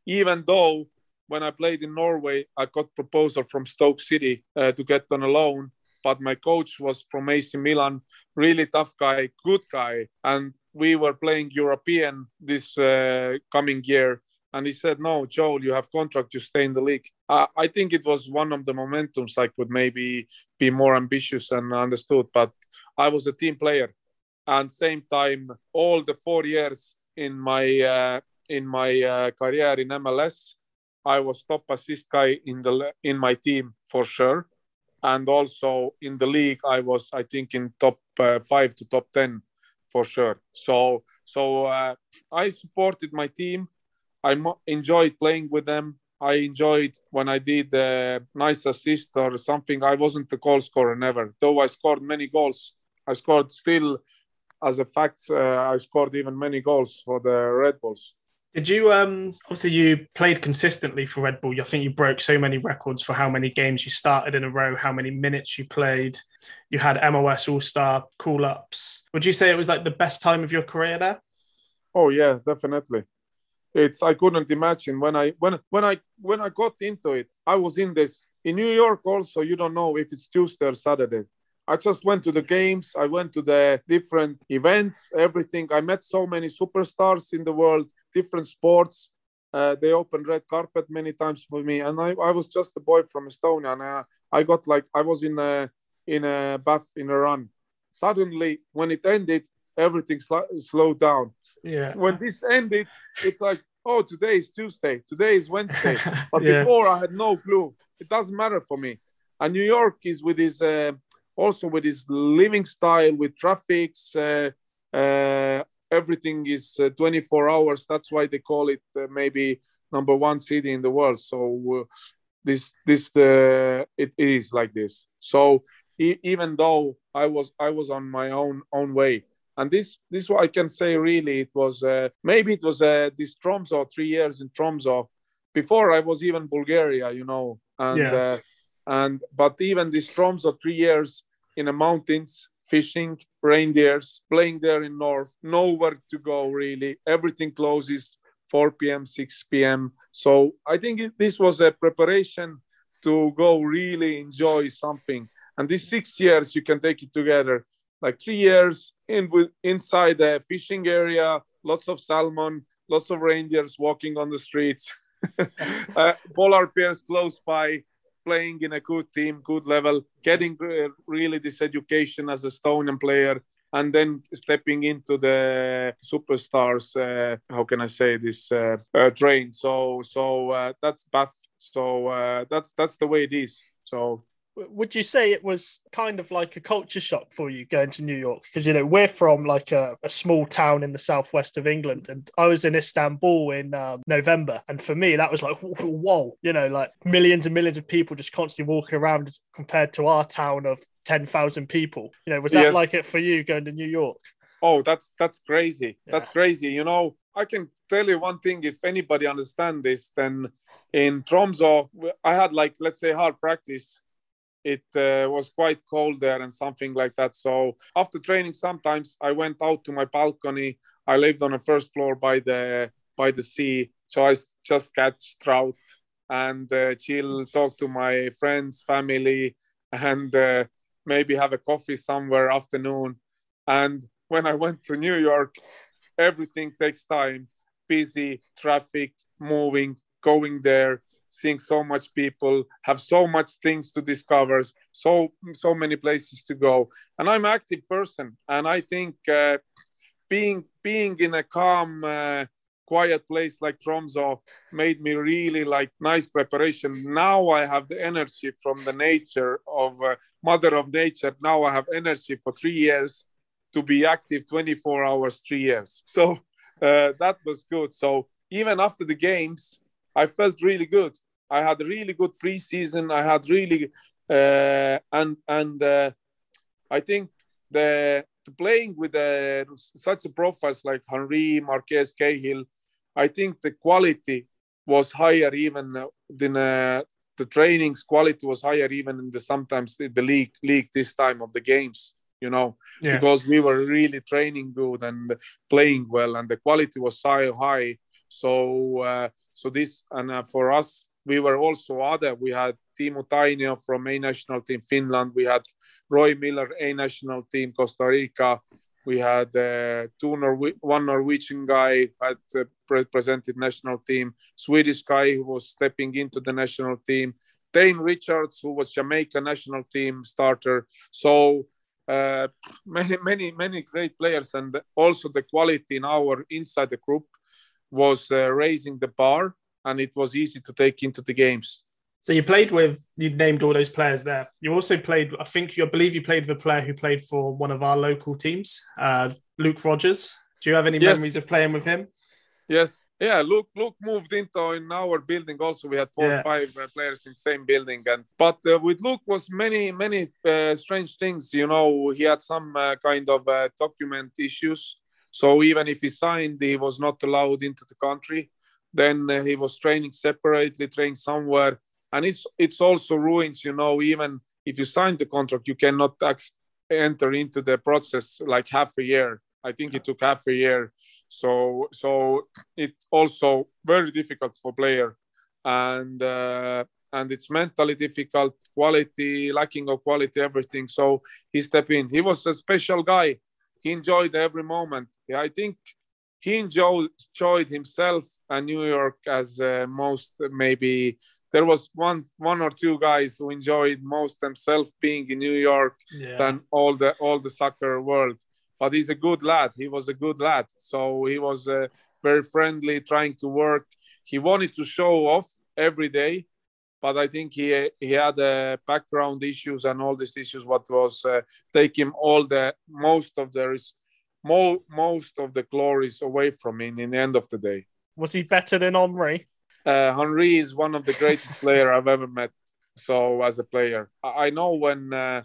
[0.07, 0.87] even though
[1.29, 5.23] when I played in Norway, I got proposal from Stoke City uh, to get on
[5.23, 5.73] a loan.
[6.03, 8.01] But my coach was from AC Milan,
[8.37, 14.23] really tough guy, good guy, and we were playing European this uh, coming year.
[14.57, 16.33] And he said, "No, Joel, you have contract.
[16.33, 19.49] You stay in the league." Uh, I think it was one of the momentums I
[19.49, 22.27] could maybe be more ambitious and understood.
[22.33, 22.53] But
[22.97, 23.89] I was a team player,
[24.47, 25.43] and same time,
[25.75, 27.65] all the four years in my
[27.97, 30.55] uh, in my uh, career in MLS,
[31.05, 34.47] I was top assist guy in the in my team for sure,
[35.03, 39.07] and also in the league I was I think in top uh, five to top
[39.13, 39.43] ten
[39.93, 40.41] for sure.
[40.53, 41.95] So so uh,
[42.33, 43.69] I supported my team.
[44.27, 45.87] I mo- enjoyed playing with them.
[46.21, 49.83] I enjoyed when I did a nice assist or something.
[49.85, 52.73] I wasn't the goal scorer never, though I scored many goals.
[53.07, 53.99] I scored still,
[54.69, 58.15] as a fact, uh, I scored even many goals for the Red Bulls.
[58.55, 61.61] Did you um obviously you played consistently for Red Bull?
[61.61, 64.51] I think you broke so many records for how many games you started in a
[64.51, 66.19] row, how many minutes you played.
[66.71, 69.07] You had MLS All Star call ups.
[69.13, 71.21] Would you say it was like the best time of your career there?
[71.95, 73.05] Oh yeah, definitely.
[73.77, 77.29] It's I couldn't imagine when I when when I when I got into it.
[77.47, 79.43] I was in this in New York also.
[79.43, 81.25] You don't know if it's Tuesday or Saturday.
[81.69, 82.95] I just went to the games.
[82.97, 85.69] I went to the different events, everything.
[85.71, 89.11] I met so many superstars in the world different sports.
[89.53, 92.81] Uh, they opened red carpet many times for me, and I, I was just a
[92.81, 95.71] boy from Estonia, and uh, I got like I was in a
[96.07, 97.51] in a bath in a run.
[97.93, 99.45] Suddenly, when it ended,
[99.77, 101.33] everything sl- slowed down.
[101.63, 101.95] Yeah.
[101.95, 102.87] When this ended,
[103.25, 105.97] it's like, oh, today is Tuesday, today is Wednesday.
[106.33, 106.61] But yeah.
[106.61, 107.75] before, I had no clue.
[107.99, 108.99] It doesn't matter for me.
[109.41, 110.93] And New York is with his uh,
[111.37, 114.17] also with his living style, with traffics.
[114.17, 114.51] Uh,
[114.93, 117.87] uh, everything is uh, 24 hours.
[117.89, 119.61] That's why they call it uh, maybe
[119.93, 121.21] number one city in the world.
[121.21, 121.85] So uh,
[122.45, 125.07] this this it is like this.
[125.19, 125.65] So
[125.99, 129.25] e- even though I was I was on my own own way,
[129.57, 133.11] and this this what I can say really it was uh, maybe it was uh,
[133.17, 135.11] this Tromso three years in Tromso
[135.55, 138.15] before I was even Bulgaria, you know, and yeah.
[138.15, 138.39] uh,
[138.87, 141.25] and but even this Tromso three years
[141.57, 146.99] in the mountains fishing, reindeers, playing there in north, nowhere to go really.
[147.07, 148.19] Everything closes
[148.51, 149.93] 4 p.m., 6 p.m.
[150.13, 152.59] So I think it, this was a preparation
[153.03, 155.29] to go really enjoy something.
[155.57, 157.65] And these six years, you can take it together.
[158.03, 163.77] Like three years in with inside the fishing area, lots of salmon, lots of reindeers
[163.79, 164.93] walking on the streets,
[165.97, 167.83] uh, polar bears close by,
[168.25, 173.01] playing in a good team, good level, getting uh, really this education as a Estonian
[173.01, 173.41] player,
[173.73, 176.87] and then stepping into the superstars.
[176.97, 179.53] Uh, how can I say this uh, uh train?
[179.53, 181.35] So so uh, that's Bath.
[181.59, 183.63] So uh, that's that's the way it is.
[183.85, 184.25] So
[184.57, 188.03] would you say it was kind of like a culture shock for you going to
[188.03, 188.43] New York?
[188.43, 192.07] Because you know we're from like a, a, small town in the southwest of England,
[192.09, 196.37] and I was in Istanbul in um, November, and for me that was like whoa,
[196.43, 200.25] you know, like millions and millions of people just constantly walking around compared to our
[200.25, 202.11] town of ten thousand people.
[202.27, 202.75] You know, was that yes.
[202.75, 204.21] like it for you going to New York?
[204.63, 205.99] Oh, that's that's crazy.
[206.07, 206.13] Yeah.
[206.13, 206.69] That's crazy.
[206.69, 208.65] You know, I can tell you one thing.
[208.65, 210.49] If anybody understand this, then
[210.95, 211.91] in Tromso,
[212.25, 214.01] I had like let's say hard practice
[214.75, 217.37] it uh, was quite cold there and something like that.
[217.37, 220.79] So after training, sometimes I went out to my balcony.
[221.07, 225.39] I lived on the first floor by the by the sea, so I just catch
[225.39, 225.77] trout
[226.29, 229.57] and uh, chill, talk to my friends, family,
[229.93, 230.65] and uh,
[231.07, 233.17] maybe have a coffee somewhere afternoon.
[233.67, 235.55] And when I went to New York,
[236.19, 237.49] everything takes time,
[237.89, 244.63] busy, traffic, moving, going there seeing so much people have so much things to discover
[244.93, 249.57] so so many places to go and i'm an active person and i think uh,
[250.29, 252.45] being being in a calm uh,
[252.87, 254.41] quiet place like Tromso
[254.73, 257.05] made me really like nice preparation.
[257.13, 261.35] Now I have the energy from the nature of uh, mother of nature.
[261.43, 263.25] Now I have energy for three years
[263.75, 266.03] to be active 24 hours, three years.
[266.07, 266.39] So
[266.81, 267.93] uh, that was good.
[267.93, 269.79] So even after the games,
[270.17, 271.17] I felt really good.
[271.51, 273.13] I had a really good preseason.
[273.13, 273.91] I had really
[274.29, 276.11] uh, and and uh,
[276.91, 277.31] I think
[277.71, 279.65] the, the playing with uh,
[279.97, 282.65] such a profiles like Henry, Marquez, Cahill,
[283.15, 284.49] I think the quality
[284.87, 287.03] was higher even than uh,
[287.37, 291.53] the trainings quality was higher even in the sometimes the league league this time of
[291.53, 293.15] the games you know yeah.
[293.15, 295.35] because we were really training good and
[295.69, 297.97] playing well and the quality was so high
[298.29, 302.35] so uh, so this and uh, for us we were also other.
[302.35, 305.33] We had Teemu Tainio from A national team Finland.
[305.35, 305.63] We had
[306.09, 308.61] Roy Miller A national team Costa Rica.
[309.05, 315.35] We had uh, two Nor- one Norwegian guy had uh, represented national team, Swedish guy
[315.35, 317.35] who was stepping into the national team,
[317.73, 320.87] Dane Richards who was Jamaica national team starter.
[321.11, 321.67] So
[322.09, 322.49] uh,
[322.87, 327.27] many many many great players, and also the quality in our inside the group
[327.91, 331.85] was uh, raising the bar and it was easy to take into the games.
[332.23, 334.51] So you played with you named all those players there.
[334.61, 337.25] You also played, I think, you I believe you played with a player who played
[337.25, 340.37] for one of our local teams, uh, Luke Rogers.
[340.61, 341.17] Do you have any yes.
[341.17, 342.09] memories of playing with him?
[342.69, 343.43] Yes, yeah.
[343.43, 345.57] Luke Luke moved into in our building.
[345.61, 346.41] Also, we had four yeah.
[346.41, 350.33] or five uh, players in same building, and but uh, with Luke was many many
[350.45, 351.55] uh, strange things.
[351.55, 354.99] You know, he had some uh, kind of uh, document issues.
[355.39, 358.51] So even if he signed, he was not allowed into the country.
[358.93, 361.75] Then uh, he was training separately, training somewhere,
[362.13, 363.65] and it's it's also ruins.
[363.65, 366.15] You know, even if you sign the contract, you cannot
[366.91, 369.41] enter into the process like half a year.
[369.63, 370.93] I think it took half a year.
[371.29, 372.11] So so
[372.77, 375.17] it's also very difficult for player,
[375.65, 380.89] and uh, and it's mentally difficult, quality lacking of quality, everything.
[380.89, 381.23] So
[381.53, 382.09] he stepped in.
[382.09, 383.39] He was a special guy.
[383.87, 385.09] He enjoyed every moment.
[385.29, 385.77] Yeah, I think
[386.41, 390.33] he enjoyed, enjoyed himself and New York as uh, most
[390.65, 391.19] maybe
[391.53, 395.97] there was one one or two guys who enjoyed most themselves being in New York
[396.11, 396.37] yeah.
[396.41, 398.39] than all the all the soccer world.
[398.81, 399.71] But he's a good lad.
[399.83, 400.67] He was a good lad.
[400.93, 400.99] So
[401.33, 401.87] he was uh,
[402.25, 403.87] very friendly, trying to work.
[404.25, 405.49] He wanted to show off
[405.89, 406.35] every day,
[407.01, 410.65] but I think he he had uh, background issues and all these issues.
[410.65, 411.41] What was uh,
[411.95, 413.79] him all the most of the
[414.45, 417.87] mo- most of the glories away from him in the end of the day.
[418.17, 419.47] Was he better than Henri?
[419.85, 422.51] Uh, Henry is one of the greatest player I've ever met.
[422.97, 425.43] So as a player, I know when uh,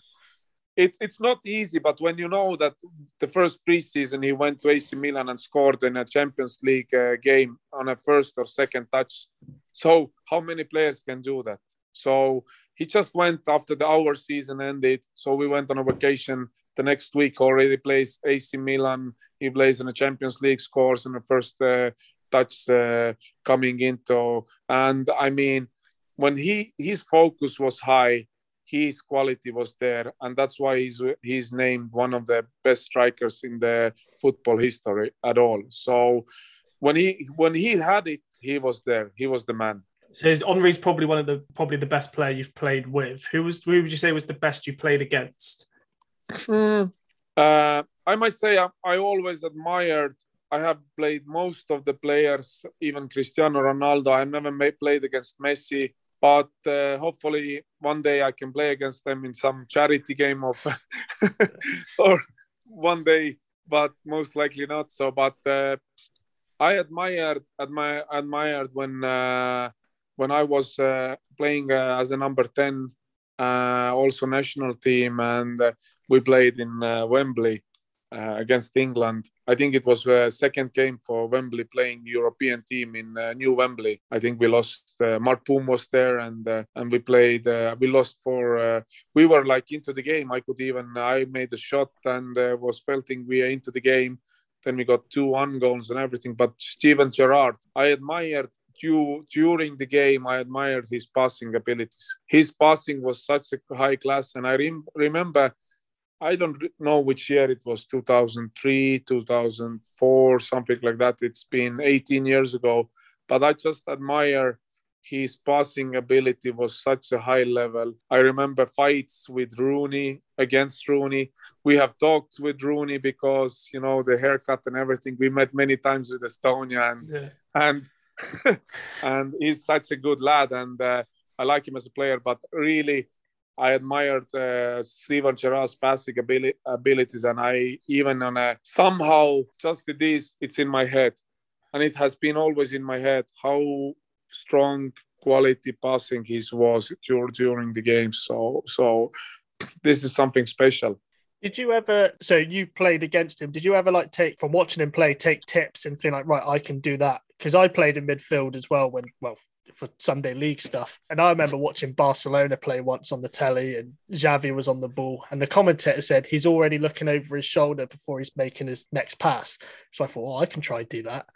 [0.75, 2.73] it's it's not easy, but when you know that
[3.19, 7.15] the first preseason he went to AC Milan and scored in a Champions League uh,
[7.21, 9.27] game on a first or second touch,
[9.73, 11.59] so how many players can do that?
[11.91, 15.05] So he just went after the our season ended.
[15.13, 19.13] So we went on a vacation the next week already plays AC Milan.
[19.39, 21.91] He plays in the Champions League, scores in the first uh,
[22.31, 24.45] touch uh, coming into.
[24.69, 25.67] And I mean,
[26.15, 28.27] when he his focus was high,
[28.65, 33.41] his quality was there, and that's why he's he's named one of the best strikers
[33.43, 35.63] in the football history at all.
[35.69, 36.25] So
[36.79, 39.11] when he when he had it, he was there.
[39.15, 39.83] He was the man.
[40.13, 43.27] So Henry's probably one of the probably the best player you've played with.
[43.31, 45.67] Who was who would you say was the best you played against?
[46.29, 46.91] Mm,
[47.37, 50.15] uh, I might say I, I, always admired.
[50.49, 54.13] I have played most of the players, even Cristiano Ronaldo.
[54.13, 59.03] I never may, played against Messi, but uh, hopefully one day I can play against
[59.03, 60.55] them in some charity game of,
[61.99, 62.21] or
[62.65, 64.91] one day, but most likely not.
[64.91, 65.77] So, but uh,
[66.59, 69.71] I admired, admired, admired when uh,
[70.15, 72.89] when I was uh, playing uh, as a number ten
[73.39, 75.59] uh, also national team, and
[76.07, 77.63] we played in Wembley.
[78.11, 79.29] Uh, against England.
[79.47, 83.53] I think it was a second game for Wembley playing European team in uh, New
[83.53, 84.01] Wembley.
[84.11, 84.91] I think we lost.
[84.99, 87.47] Uh, Mart Poom was there, and uh, and we played.
[87.47, 88.57] Uh, we lost for.
[88.57, 88.81] Uh,
[89.15, 90.31] we were like into the game.
[90.31, 90.87] I could even.
[90.97, 94.19] I made a shot and was felting we are into the game.
[94.63, 96.33] Then we got two one goals and everything.
[96.35, 98.49] But Steven Gerrard, I admired
[98.83, 102.17] You, during the game, I admired his passing abilities.
[102.25, 105.53] His passing was such a high class, and I rem- remember
[106.21, 111.17] I don't know which year it was 2003, 2004, something like that.
[111.21, 112.89] It's been 18 years ago,
[113.27, 114.59] but I just admire
[115.03, 117.95] his passing ability was such a high level.
[118.09, 121.31] I remember fights with Rooney against Rooney.
[121.63, 125.17] We have talked with Rooney because you know the haircut and everything.
[125.19, 127.29] We met many times with Estonia and yeah.
[127.55, 128.59] and
[129.03, 131.03] and he's such a good lad and uh,
[131.37, 132.19] I like him as a player.
[132.19, 133.07] But really,
[133.57, 136.15] I admired uh, Steven Gerrard's passing
[136.65, 141.13] abilities, and I even on a somehow just this, it's in my head,
[141.73, 143.93] and it has been always in my head how
[144.29, 144.91] strong
[145.21, 148.11] quality passing his was during during the game.
[148.11, 149.11] So so
[149.83, 150.99] this is something special.
[151.41, 152.11] Did you ever?
[152.21, 153.51] So you played against him.
[153.51, 156.43] Did you ever like take from watching him play, take tips and feel like, right,
[156.47, 157.21] I can do that?
[157.37, 159.35] Because I played in midfield as well when, well,
[159.73, 160.99] for Sunday league stuff.
[161.09, 164.87] And I remember watching Barcelona play once on the telly, and Xavi was on the
[164.87, 168.85] ball, and the commentator said he's already looking over his shoulder before he's making his
[168.91, 169.57] next pass.
[169.91, 171.27] So I thought, well, I can try do that.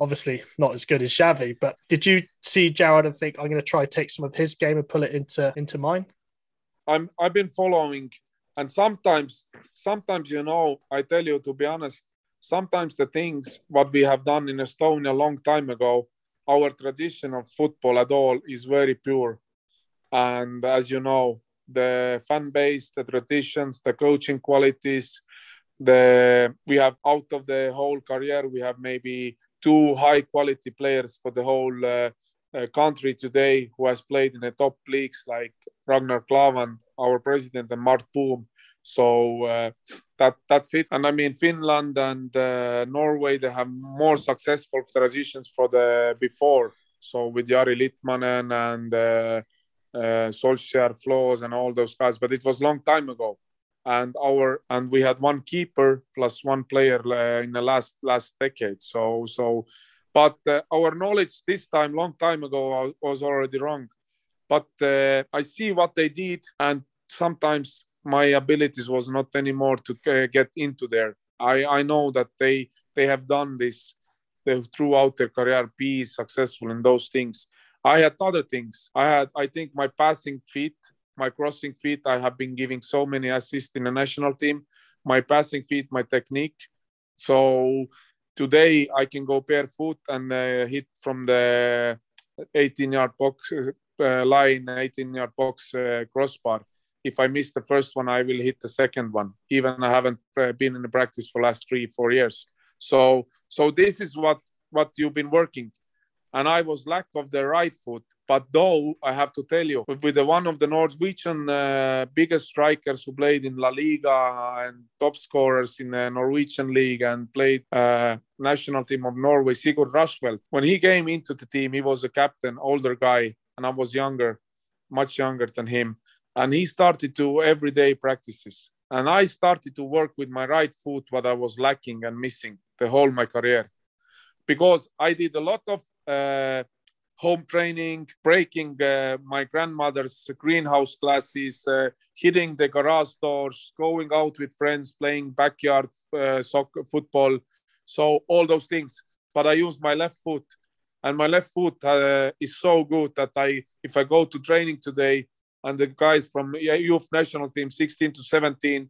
[0.00, 3.60] Obviously, not as good as Xavi, but did you see Gerrard and think I'm going
[3.60, 6.06] to try take some of his game and pull it into into mine?
[6.86, 8.12] I'm I've been following,
[8.56, 12.04] and sometimes sometimes you know I tell you to be honest,
[12.40, 16.08] sometimes the things what we have done in Estonia a long time ago
[16.48, 19.38] our tradition of football at all is very pure.
[20.10, 21.40] And as you know,
[21.70, 25.20] the fan base, the traditions, the coaching qualities,
[25.78, 31.20] the we have out of the whole career, we have maybe two high quality players
[31.22, 32.10] for the whole uh,
[32.54, 35.54] uh, country today who has played in the top leagues like
[35.86, 38.46] Ragnar Klavan, our president, and Mart Poom.
[38.82, 39.70] So uh,
[40.18, 40.86] that that's it.
[40.90, 46.72] And I mean, Finland and uh, Norway they have more successful transitions for the before.
[47.00, 49.42] So with Jari Litmanen and uh,
[49.94, 53.36] uh, Solskjaer, Floors, and all those guys, but it was long time ago.
[53.86, 58.34] And our and we had one keeper plus one player uh, in the last last
[58.38, 58.82] decade.
[58.82, 59.66] So so,
[60.12, 63.88] but uh, our knowledge this time, long time ago, was already wrong.
[64.48, 69.92] But uh, I see what they did, and sometimes my abilities was not anymore to
[70.06, 71.14] uh, get into there.
[71.38, 73.94] I, I know that they they have done this
[74.74, 77.46] throughout their career, be successful in those things.
[77.84, 78.90] I had other things.
[78.94, 80.76] I had I think my passing feet,
[81.16, 82.00] my crossing feet.
[82.06, 84.66] I have been giving so many assists in the national team.
[85.04, 86.60] My passing feet, my technique.
[87.14, 87.86] So
[88.34, 91.98] today I can go barefoot and uh, hit from the
[92.54, 93.52] 18 yard box
[94.00, 96.62] uh, line, 18 yard box uh, crossbar
[97.08, 99.30] if I miss the first one, I will hit the second one.
[99.56, 100.20] Even I haven't
[100.62, 102.36] been in the practice for last three, four years.
[102.78, 104.40] So, so this is what
[104.70, 105.72] what you've been working.
[106.38, 109.80] And I was lack of the right foot, but though I have to tell you,
[110.02, 114.18] with the one of the Norwegian uh, biggest strikers who played in La Liga
[114.64, 119.88] and top scorers in the Norwegian league and played uh, national team of Norway, Sigurd
[119.98, 120.40] Rushfeldt.
[120.50, 123.94] When he came into the team, he was a captain, older guy, and I was
[123.94, 124.38] younger,
[124.90, 125.96] much younger than him
[126.38, 128.70] and he started to everyday practices.
[128.96, 132.54] And i started to work with my right foot what i was lacking and missing
[132.78, 133.62] the whole my career.
[134.46, 135.80] Because i did a lot of
[136.16, 136.62] uh,
[137.24, 141.88] home training breaking uh, my grandmother's greenhouse classes uh,
[142.22, 147.34] hitting the garage doors going out with friends playing backyard uh, soccer football.
[147.84, 148.92] So all those things.
[149.34, 150.46] But i used my left foot.
[151.04, 153.48] And my left foot uh, is so good that i
[153.88, 155.26] if i go to training today
[155.68, 158.88] and the guys from youth national team 16 to 17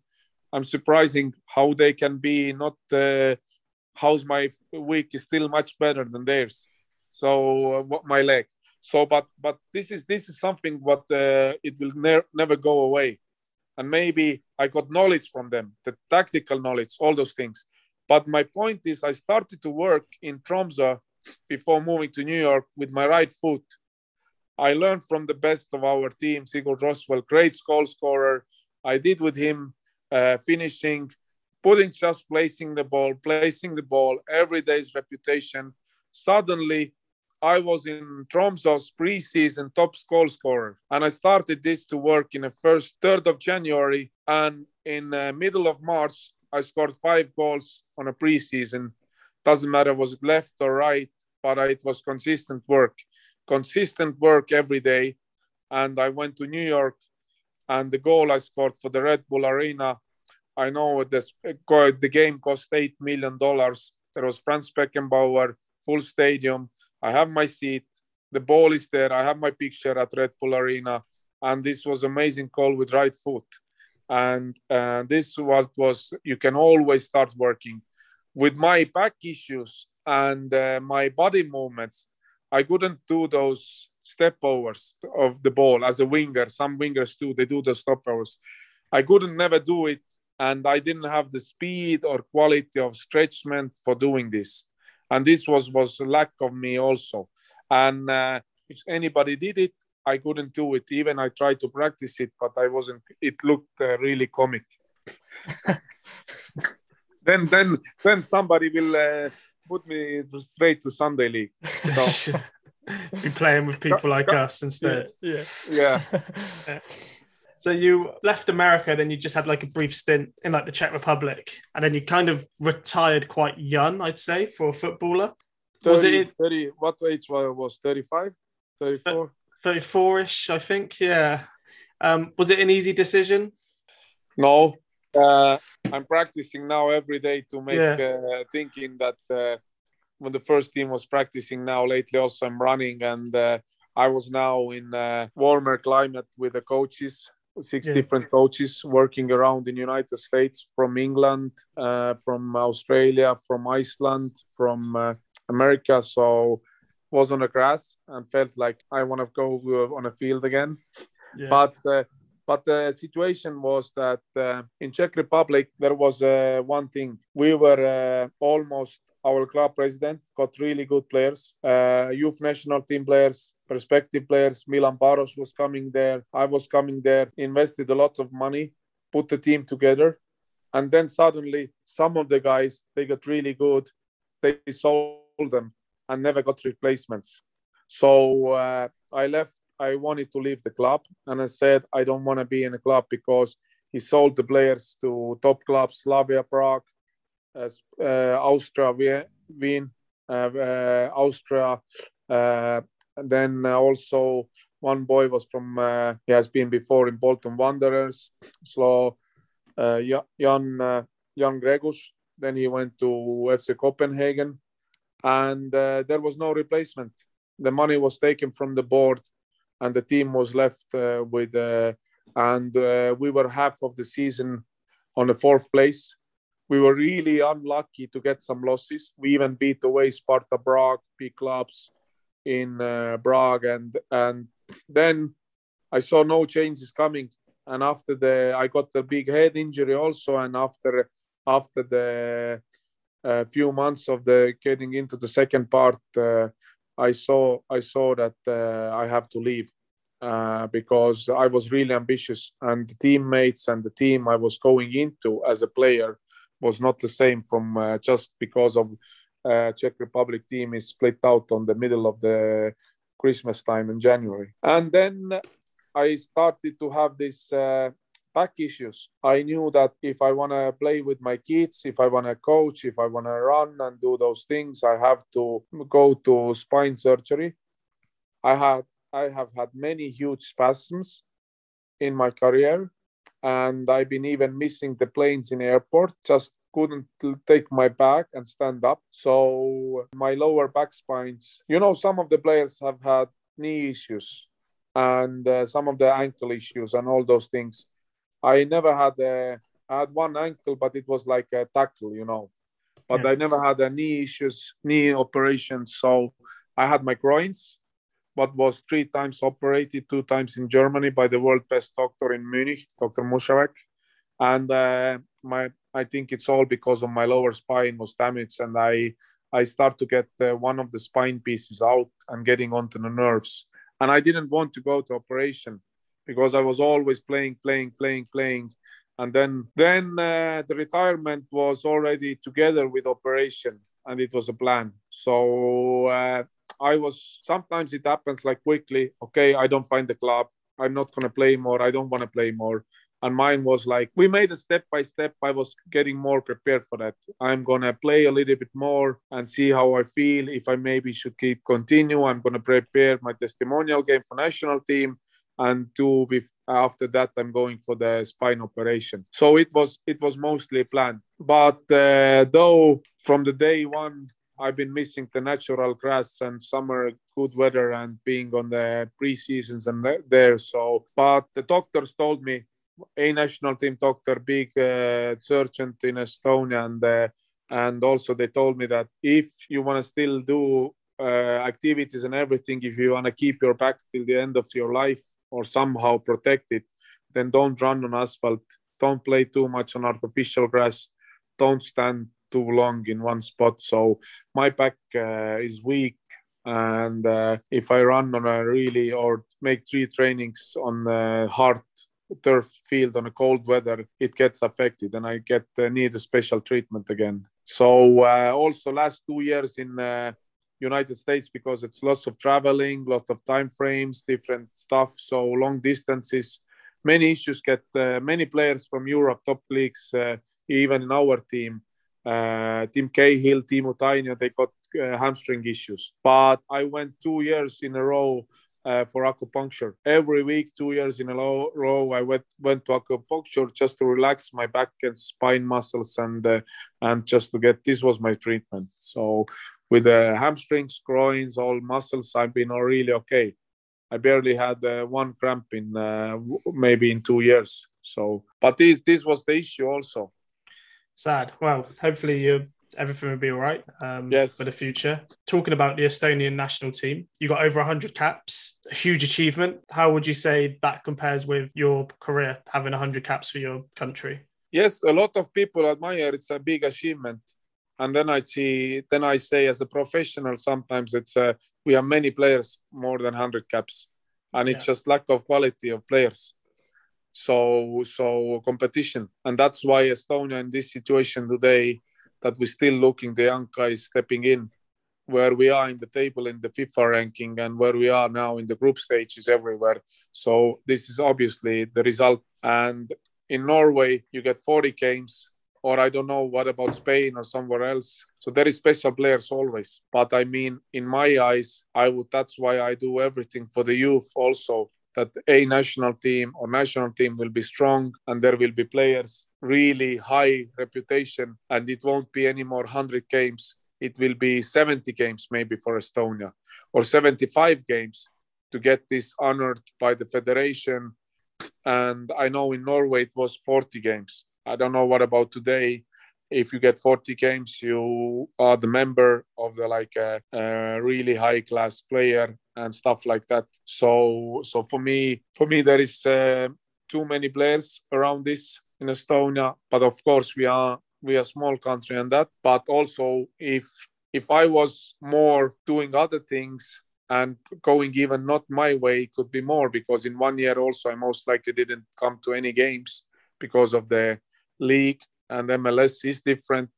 [0.52, 3.34] i'm surprising how they can be not uh,
[4.00, 6.68] how's my week is still much better than theirs.
[7.10, 7.30] So
[7.92, 8.46] uh, my leg.
[8.80, 12.80] So but but this is this is something what uh, it will ne- never go
[12.88, 13.18] away.
[13.76, 14.28] And maybe
[14.62, 17.58] i got knowledge from them the tactical knowledge all those things.
[18.12, 20.90] But my point is i started to work in tromsø
[21.54, 23.66] before moving to new york with my right foot
[24.58, 28.44] I learned from the best of our team, Sigurd Rushfeldt, great goal scorer.
[28.84, 29.74] I did with him
[30.10, 31.10] uh, finishing,
[31.62, 35.72] putting just placing the ball, placing the ball, every day's reputation.
[36.10, 36.92] Suddenly,
[37.40, 42.42] I was in Tromsø's preseason top goal scorer, and I started this to work in
[42.42, 44.10] the first third of January.
[44.26, 48.92] And in the middle of March, I scored five goals on a preseason.
[49.44, 51.10] Doesn't matter was it left or right,
[51.42, 52.98] but it was consistent work,
[53.48, 55.16] consistent work every day.
[55.70, 56.96] And I went to New York,
[57.68, 59.98] and the goal I scored for the Red Bull Arena,
[60.56, 63.92] I know this the game cost eight million dollars.
[64.14, 66.70] There was Franz Beckenbauer, full stadium.
[67.02, 67.86] I have my seat.
[68.32, 69.12] The ball is there.
[69.12, 71.02] I have my picture at Red Bull Arena,
[71.42, 73.48] and this was amazing call with right foot
[74.08, 77.82] and uh, this was was you can always start working
[78.34, 82.08] with my back issues and uh, my body movements
[82.52, 87.34] i couldn't do those step overs of the ball as a winger some wingers do
[87.34, 88.38] they do the stop overs
[88.92, 90.02] i couldn't never do it
[90.38, 94.64] and i didn't have the speed or quality of stretchment for doing this
[95.10, 97.28] and this was was lack of me also
[97.70, 99.74] and uh, if anybody did it
[100.08, 100.84] I couldn't do it.
[100.90, 103.02] Even I tried to practice it, but I wasn't.
[103.20, 104.64] It looked uh, really comic.
[107.26, 109.28] then, then, then somebody will uh,
[109.68, 111.52] put me straight to Sunday league.
[111.64, 112.32] So.
[113.22, 115.10] Be playing with people like us instead.
[115.20, 115.44] Yeah.
[115.70, 116.00] yeah.
[116.66, 116.78] yeah.
[117.58, 120.72] So you left America, then you just had like a brief stint in like the
[120.72, 125.34] Czech Republic, and then you kind of retired quite young, I'd say, for a footballer.
[125.82, 128.32] 30, was it 30, what age was 35
[128.80, 129.32] 34
[129.64, 131.00] 34ish, I think.
[131.00, 131.44] Yeah.
[132.00, 133.52] Um, was it an easy decision?
[134.36, 134.76] No.
[135.18, 135.58] Uh,
[135.92, 138.16] I'm practicing now every day to make yeah.
[138.18, 139.56] uh, thinking that uh,
[140.18, 143.58] when the first team was practicing now lately, also I'm running and uh,
[143.96, 147.30] I was now in a warmer climate with the coaches
[147.62, 147.94] six yeah.
[147.94, 154.96] different coaches working around in United States from England, uh, from Australia, from Iceland, from
[154.96, 155.14] uh,
[155.48, 156.02] America.
[156.02, 156.60] So
[157.10, 160.76] was on the grass and felt like I want to go on a field again.
[161.36, 161.48] Yeah.
[161.48, 162.04] But uh,
[162.48, 167.18] but the situation was that uh, in Czech Republic there was uh, one thing.
[167.34, 173.04] We were uh, almost our club president got really good players, uh, youth national team
[173.04, 174.64] players, prospective players.
[174.66, 176.24] Milan Baros was coming there.
[176.32, 177.30] I was coming there.
[177.36, 178.72] Invested a lot of money,
[179.12, 180.18] put the team together,
[180.72, 183.90] and then suddenly some of the guys they got really good.
[184.40, 185.74] They sold them
[186.08, 187.42] and never got replacements.
[187.88, 189.60] So uh, I left.
[189.80, 192.74] I wanted to leave the club, and I said I don't want to be in
[192.74, 193.56] a club because
[193.92, 196.82] he sold the players to top clubs, Slavia Prague,
[197.54, 197.68] uh,
[198.00, 199.90] uh, Austria Wien,
[200.28, 201.80] uh, uh, Austria.
[202.28, 202.80] Uh,
[203.16, 204.48] and then also
[204.80, 205.76] one boy was from
[206.26, 208.30] he has been before in Bolton Wanderers.
[208.64, 209.16] So
[209.76, 211.96] Jan Jan Gregus.
[212.40, 213.06] Then he went to
[213.50, 214.60] FC Copenhagen
[215.24, 217.12] and uh, there was no replacement.
[217.58, 219.20] The money was taken from the board,
[219.80, 221.92] and the team was left uh, with, uh,
[222.34, 224.64] and uh, we were half of the season
[225.16, 226.16] on the fourth place.
[226.68, 229.12] We were really unlucky to get some losses.
[229.16, 231.90] We even beat away Sparta Prague, big clubs
[232.44, 234.48] in uh, Prague, and and
[234.88, 235.34] then
[235.90, 237.30] I saw no changes coming.
[237.66, 241.10] And after the, I got the big head injury also, and after
[241.46, 242.62] after the
[243.24, 246.48] a few months of the getting into the second part, uh,
[246.98, 249.70] I saw I saw that uh, I have to leave
[250.20, 254.92] uh, because I was really ambitious, and the teammates and the team I was going
[254.94, 256.18] into as a player
[256.60, 258.90] was not the same from uh, just because of
[259.44, 262.72] uh, Czech Republic team is split out on the middle of the
[263.18, 265.40] Christmas time in January, and then
[265.94, 267.90] I started to have this uh,
[268.38, 268.98] back issues.
[269.34, 272.36] I knew that if I want to play with my kids, if I want to
[272.52, 275.42] coach, if I want to run and do those things, I have to
[275.98, 277.50] go to spine surgery.
[278.52, 278.84] I had
[279.22, 281.08] I have had many huge spasms
[282.06, 282.76] in my career,
[283.42, 286.12] and I've been even missing the planes in the airport.
[286.32, 287.08] Just couldn't
[287.46, 289.00] take my back and stand up.
[289.10, 291.44] So my lower back spines.
[291.72, 294.26] You know, some of the players have had knee issues
[294.94, 297.86] and uh, some of the ankle issues and all those things
[298.42, 302.24] I never had a I had one ankle, but it was like a tackle, you
[302.24, 302.50] know.
[303.08, 303.30] But yeah.
[303.30, 305.96] I never had a knee issues, knee operations.
[305.96, 306.34] So
[306.76, 307.78] I had my groins,
[308.36, 312.48] but was three times operated, two times in Germany by the world best doctor in
[312.48, 313.22] Munich, Dr.
[313.22, 313.74] Muschaweck.
[314.38, 318.76] And uh, my I think it's all because of my lower spine was damaged, and
[318.76, 319.14] I
[319.52, 323.08] I start to get uh, one of the spine pieces out and getting onto the
[323.08, 323.66] nerves.
[324.00, 325.80] And I didn't want to go to operation
[326.28, 328.70] because I was always playing, playing, playing, playing.
[329.18, 334.52] And then, then uh, the retirement was already together with operation, and it was a
[334.52, 334.92] plan.
[335.10, 336.44] So uh,
[336.80, 339.10] I was sometimes it happens like quickly.
[339.20, 340.46] Okay, I don't find the club.
[340.78, 341.82] I'm not gonna play more.
[341.82, 342.84] I don't want to play more.
[343.22, 346.84] and mine was like we made a step by step i was getting more prepared
[346.86, 350.68] for that i'm gonna play a little bit more and see how i feel if
[350.68, 355.18] i maybe should keep continue i'm gonna prepare my testimonial game for national team
[355.58, 356.26] and two
[356.68, 361.20] after that i'm going for the spine operation so it was it was mostly planned
[361.38, 364.28] but uh, though from the day one
[364.60, 369.86] I've been missing the natural grass and summer good weather and being on the pre-seasons
[369.86, 370.58] and there.
[370.58, 372.64] So, but the doctors told me,
[373.16, 377.28] a national team doctor, big uh, surgeon in Estonia, and uh,
[377.70, 382.80] and also they told me that if you want to still do activities and everything,
[382.82, 386.18] if you want to keep your back till the end of your life or somehow
[386.18, 386.84] protect it,
[387.34, 388.62] then don't run on asphalt,
[389.00, 391.08] don't play too much on artificial grass,
[391.58, 393.80] don't stand too long in one spot.
[393.80, 394.20] So
[394.54, 396.16] my back uh, is weak.
[396.64, 401.80] And uh, if I run on a really or make three trainings on a hard
[402.42, 406.20] turf field on a cold weather, it gets affected and I get uh, need a
[406.20, 407.46] special treatment again.
[407.64, 410.32] So uh, also last two years in uh,
[410.80, 415.14] United States because it's lots of traveling, lots of time frames, different stuff.
[415.18, 416.60] So long distances,
[417.04, 420.12] many issues get uh, many players from Europe top leagues,
[420.68, 421.82] even in our team
[422.28, 424.70] uh, Tim Cahill, Teemu Tainio, they got
[425.00, 426.12] uh, hamstring issues.
[426.22, 428.46] But I went two years in a row
[428.84, 429.94] uh, for acupuncture.
[430.04, 434.50] Every week, two years in a row, I went went to acupuncture just to relax
[434.52, 436.60] my back and spine muscles and uh,
[437.00, 438.88] and just to get this was my treatment.
[438.94, 439.46] So
[439.90, 443.54] with the hamstrings, groins, all muscles, I've been really okay.
[444.10, 446.38] I barely had uh, one cramp in uh,
[446.72, 447.86] maybe in two years.
[448.02, 450.32] So, but this this was the issue also
[451.18, 451.52] sad.
[451.60, 454.56] Well, hopefully you everything will be all right um, yes.
[454.56, 455.20] for the future.
[455.46, 459.80] Talking about the Estonian national team, you got over 100 caps, a huge achievement.
[459.90, 464.40] How would you say that compares with your career, having 100 caps for your country?
[464.72, 467.40] Yes, a lot of people admire it's a big achievement.
[467.98, 472.04] And then I see, then I say, as a professional, sometimes it's uh, we have
[472.04, 474.08] many players more than 100 caps,
[474.52, 476.54] and it's just lack of quality of players.
[477.32, 479.28] So so competition.
[479.44, 482.00] And that's why estonia in this situation today
[482.42, 484.70] that we're still looking the young guys stepping in.
[485.26, 488.56] Where we are in the table in the fifa ranking and where we are now
[488.56, 490.00] in the group stages everywhere.
[490.32, 492.42] So this is obviously the result.
[492.62, 493.12] And
[493.50, 495.50] in norway you get 40 games
[495.88, 498.08] or i don't know what about spain or somewhere else.
[498.42, 499.90] So there is special players always.
[500.16, 501.68] But i mean in my eyes
[502.04, 504.76] i would that's why i do everything for the youth also
[505.16, 509.30] that a national team or national team will be strong and there will be players
[509.60, 513.74] really high reputation and it won't be any more 100 games.
[514.06, 516.50] It will be 70 games maybe for estonia
[516.92, 518.28] or 75 games
[518.72, 521.00] to get this honored by the federation.
[521.84, 526.04] And i know in norway it was 40 games i don't know what about today.
[526.50, 531.34] If you get 40 games you are the member of the like a, a, really
[531.34, 533.66] high class player and stuff like that.
[533.84, 536.68] So so for me for me there is uh,
[537.08, 541.76] too many players around this in estonia but of course we are we are small
[541.76, 542.48] country and that.
[542.62, 543.84] But also if
[544.32, 549.60] if i was more doing other things and going even not my way could be
[549.60, 553.24] more because in one year also i most likely didn't come to any games
[553.58, 554.38] because of the
[554.78, 556.90] league and MLS is different.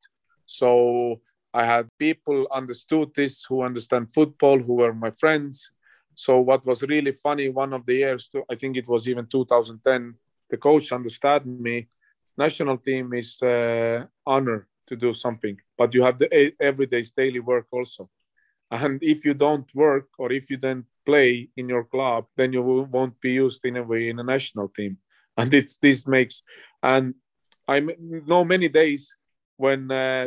[0.46, 1.20] So
[1.52, 5.72] I had people understood this who understand football, who were my friends.
[6.14, 10.14] So what was really funny, one of the years, I think it was even 2010,
[10.50, 11.88] the coach understood me.
[12.36, 17.66] National team is uh, honor to do something, but you have the everyday's daily work
[17.70, 18.10] also.
[18.70, 22.62] And if you don't work or if you don't play in your club, then you
[22.62, 24.98] won't be used in a way in a national team.
[25.36, 26.42] And it's this makes
[26.82, 27.14] and
[27.70, 27.78] I
[28.26, 29.14] know many days
[29.56, 30.26] when uh,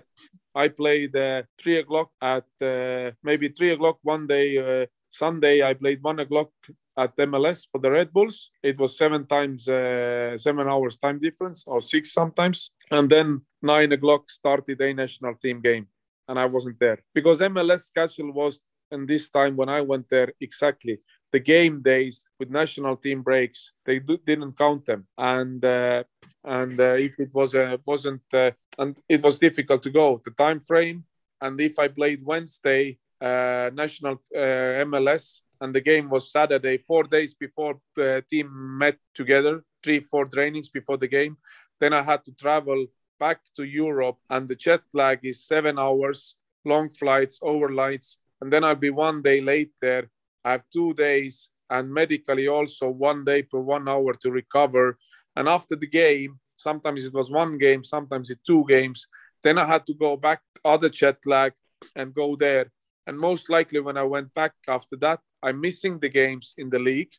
[0.56, 4.48] I played uh, three o'clock at uh, maybe three o'clock one day.
[4.58, 6.52] Uh, Sunday I played one o'clock
[6.98, 8.50] at MLS for the Red Bulls.
[8.64, 13.92] It was seven times uh, seven hours time difference or six sometimes, and then nine
[13.92, 15.88] o'clock started a national team game,
[16.30, 18.60] and I wasn't there because MLS schedule was.
[18.92, 21.00] And this time when I went there, exactly
[21.34, 25.08] the game days with national team breaks they do, didn't count them.
[25.18, 26.04] And uh,
[26.46, 30.22] and uh, if it was uh, wasn't uh, and it was difficult to go.
[30.24, 31.04] The time frame
[31.44, 37.04] and if i played wednesday uh, national uh, mls and the game was saturday four
[37.04, 38.48] days before the team
[38.84, 41.38] met together three four trainings before the game
[41.80, 42.86] then i had to travel
[43.20, 48.64] back to europe and the jet lag is seven hours long flights overnights and then
[48.64, 50.06] i'll be one day late there
[50.44, 54.98] I have two days and medically also one day per one hour to recover
[55.36, 59.08] And after the game, sometimes it was one game, sometimes it two games.
[59.42, 61.54] Then I had to go back other jet lag
[61.96, 62.72] and go there.
[63.08, 66.80] And most likely, when I went back after that, I'm missing the games in the
[66.80, 67.14] league.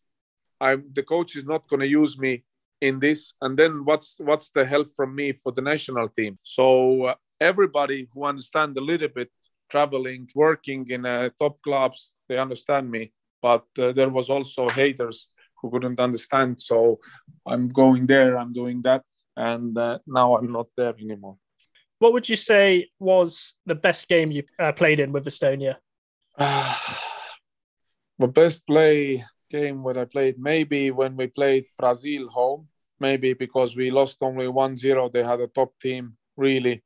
[0.60, 2.44] I'm the coach is not going to use me
[2.80, 3.34] in this.
[3.42, 6.38] And then what's what's the help from me for the national team?
[6.42, 9.30] So uh, everybody who understand a little bit
[9.70, 13.12] traveling, working in uh, top clubs, they understand me.
[13.42, 15.28] But uh, there was also haters
[15.60, 16.60] who couldn't understand.
[16.60, 17.00] So
[17.46, 18.38] I'm going there.
[18.38, 19.02] I'm doing that,
[19.36, 21.36] and uh, now I'm not there anymore.
[21.98, 25.76] What would you say was the best game you uh, played in with Estonia?
[26.38, 33.76] the best play game what I played, maybe when we played Brazil home, maybe because
[33.76, 35.12] we lost only 1-0.
[35.12, 36.82] They had a top team, really.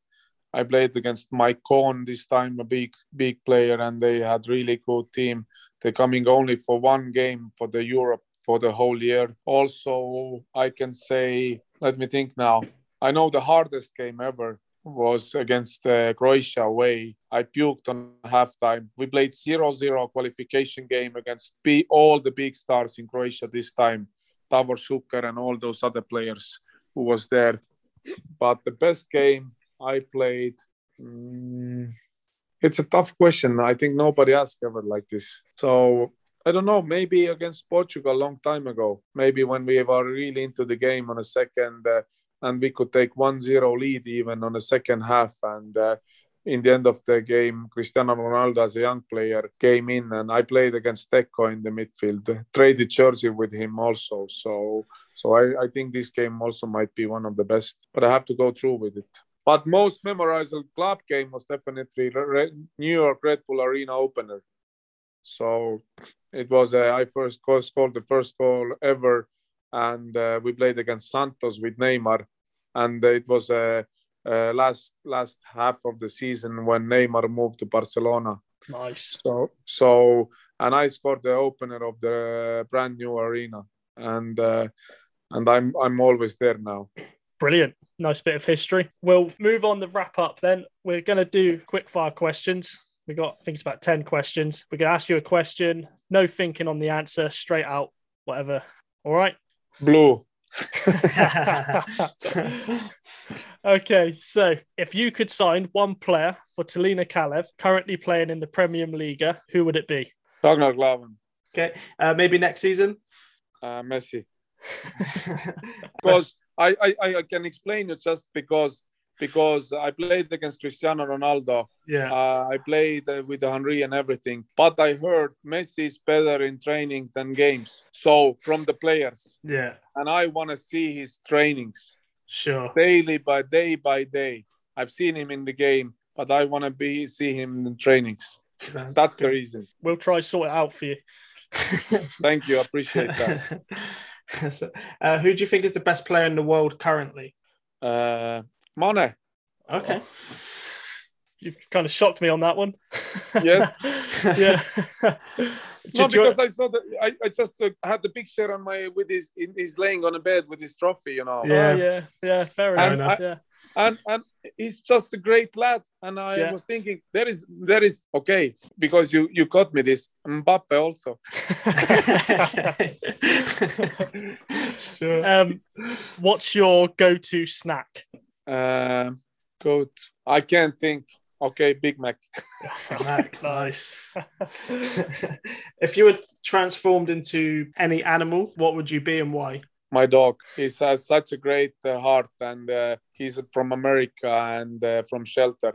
[0.53, 5.13] I played against Maicon this time, a big, big player, and they had really good
[5.13, 5.47] team.
[5.81, 9.37] They're coming only for one game for the Europe for the whole year.
[9.45, 12.63] Also, I can say, let me think now.
[13.01, 17.15] I know the hardest game ever was against uh, Croatia away.
[17.31, 18.89] I puked on halftime.
[18.97, 24.09] We played 0-0 qualification game against B- all the big stars in Croatia this time.
[24.51, 26.59] Davor Šuker and all those other players
[26.95, 27.61] who was there.
[28.41, 30.57] But the best game I played,
[31.01, 31.93] mm,
[32.61, 33.61] it's a tough question.
[33.61, 35.43] I think nobody asked ever like this.
[35.57, 36.13] So
[36.45, 36.83] I don't know.
[36.83, 39.03] Maybe against Portugal a long time ago.
[39.15, 41.87] Maybe when we were really into the game on a second.
[41.87, 42.03] Uh,
[42.43, 45.97] and we could take 1-0 lead even on the second half and uh,
[46.49, 50.33] in the end of the game, Cristiano Ronaldo as a young player came in and
[50.33, 54.27] I played against Deco in the midfield, traded jersey with him also.
[54.29, 58.05] So so I, I think this game also might be one of the best, but
[58.05, 59.19] I have to go through with it.
[59.49, 62.11] But most memorable club game was definitely
[62.79, 64.43] New York Red Bull Arena opener.
[65.23, 65.83] So
[66.31, 69.27] it was uh, I first scored the first goal ever
[69.73, 72.27] and uh, we played against Santos with Neymar,
[72.75, 73.85] and it was uh,
[74.29, 78.35] uh, last last half of the season when Neymar moved to Barcelona.
[78.69, 79.19] Nice.
[79.25, 80.29] So so
[80.61, 83.63] and I scored the opener of the brand new arena,
[83.97, 84.69] and uh,
[85.31, 86.91] and I'm I'm always there now.
[87.39, 87.75] Brilliant.
[87.99, 88.91] Nice bit of history.
[89.03, 90.65] We'll move on the wrap up then.
[90.85, 92.79] We're going to do quick fire questions.
[93.07, 94.67] We got, I think it's about 10 questions.
[94.71, 97.91] We're going to ask you a question, no thinking on the answer, straight out,
[98.25, 98.63] whatever.
[99.05, 99.35] All right.
[99.81, 100.25] Blue.
[103.65, 108.47] okay, so if you could sign one player for Tallinna Kalev, currently playing in the
[108.47, 110.13] Premier League, who would it be?
[110.43, 111.17] Ragnar Klavan.
[111.55, 112.97] Okay, uh, maybe next season.
[113.63, 114.25] Uh, Messi.
[116.03, 118.83] because I, I, I can explain it just because
[119.19, 121.67] because I played against Cristiano Ronaldo.
[121.87, 122.13] Yeah.
[122.13, 124.45] Uh, I played uh, with Henry and everything.
[124.57, 127.87] But I heard Messi is better in training than games.
[127.93, 129.39] So from the players.
[129.43, 129.75] Yeah.
[129.97, 131.97] And I want to see his trainings.
[132.27, 132.73] Sure.
[132.77, 134.45] Daily by day by day.
[134.77, 137.75] I've seen him in the game, but I want to be see him in the
[137.75, 138.39] trainings.
[138.73, 139.67] That's the reason.
[139.83, 140.97] We'll try sort it out for you.
[142.23, 142.59] Thank you.
[142.59, 143.63] I appreciate that.
[144.51, 144.71] so,
[145.01, 147.35] uh, who do you think is the best player in the world currently?
[147.81, 148.43] Uh,
[148.77, 149.15] Mane.
[149.71, 150.03] Okay.
[151.41, 152.75] You've kind of shocked me on that one.
[153.43, 153.77] Yes.
[154.25, 154.61] yeah.
[155.95, 159.09] no, because I saw that I, I just uh, had the picture on my with
[159.09, 161.43] his he's laying on a bed with his trophy, you know.
[161.45, 162.43] Yeah, oh, yeah, yeah.
[162.43, 163.21] Fair and enough.
[163.21, 163.35] I, yeah.
[163.77, 164.23] And and
[164.57, 165.83] he's just a great lad.
[166.03, 166.53] And I Yeah.
[166.53, 171.19] was thinking there is there is okay because you you caught me this Mbappe also.
[174.99, 175.27] sure.
[175.27, 175.61] Um,
[176.21, 178.07] what's your go-to snack?
[178.47, 179.13] Uh,
[179.61, 179.91] good.
[180.27, 181.05] I can't think.
[181.41, 182.17] Okay, Big Mac.
[183.05, 184.17] Mac, nice.
[185.81, 189.63] if you were transformed into any animal, what would you be and why?
[189.91, 190.41] My dog.
[190.57, 195.25] He has such a great uh, heart, and uh, he's from America and uh, from
[195.25, 195.75] shelter.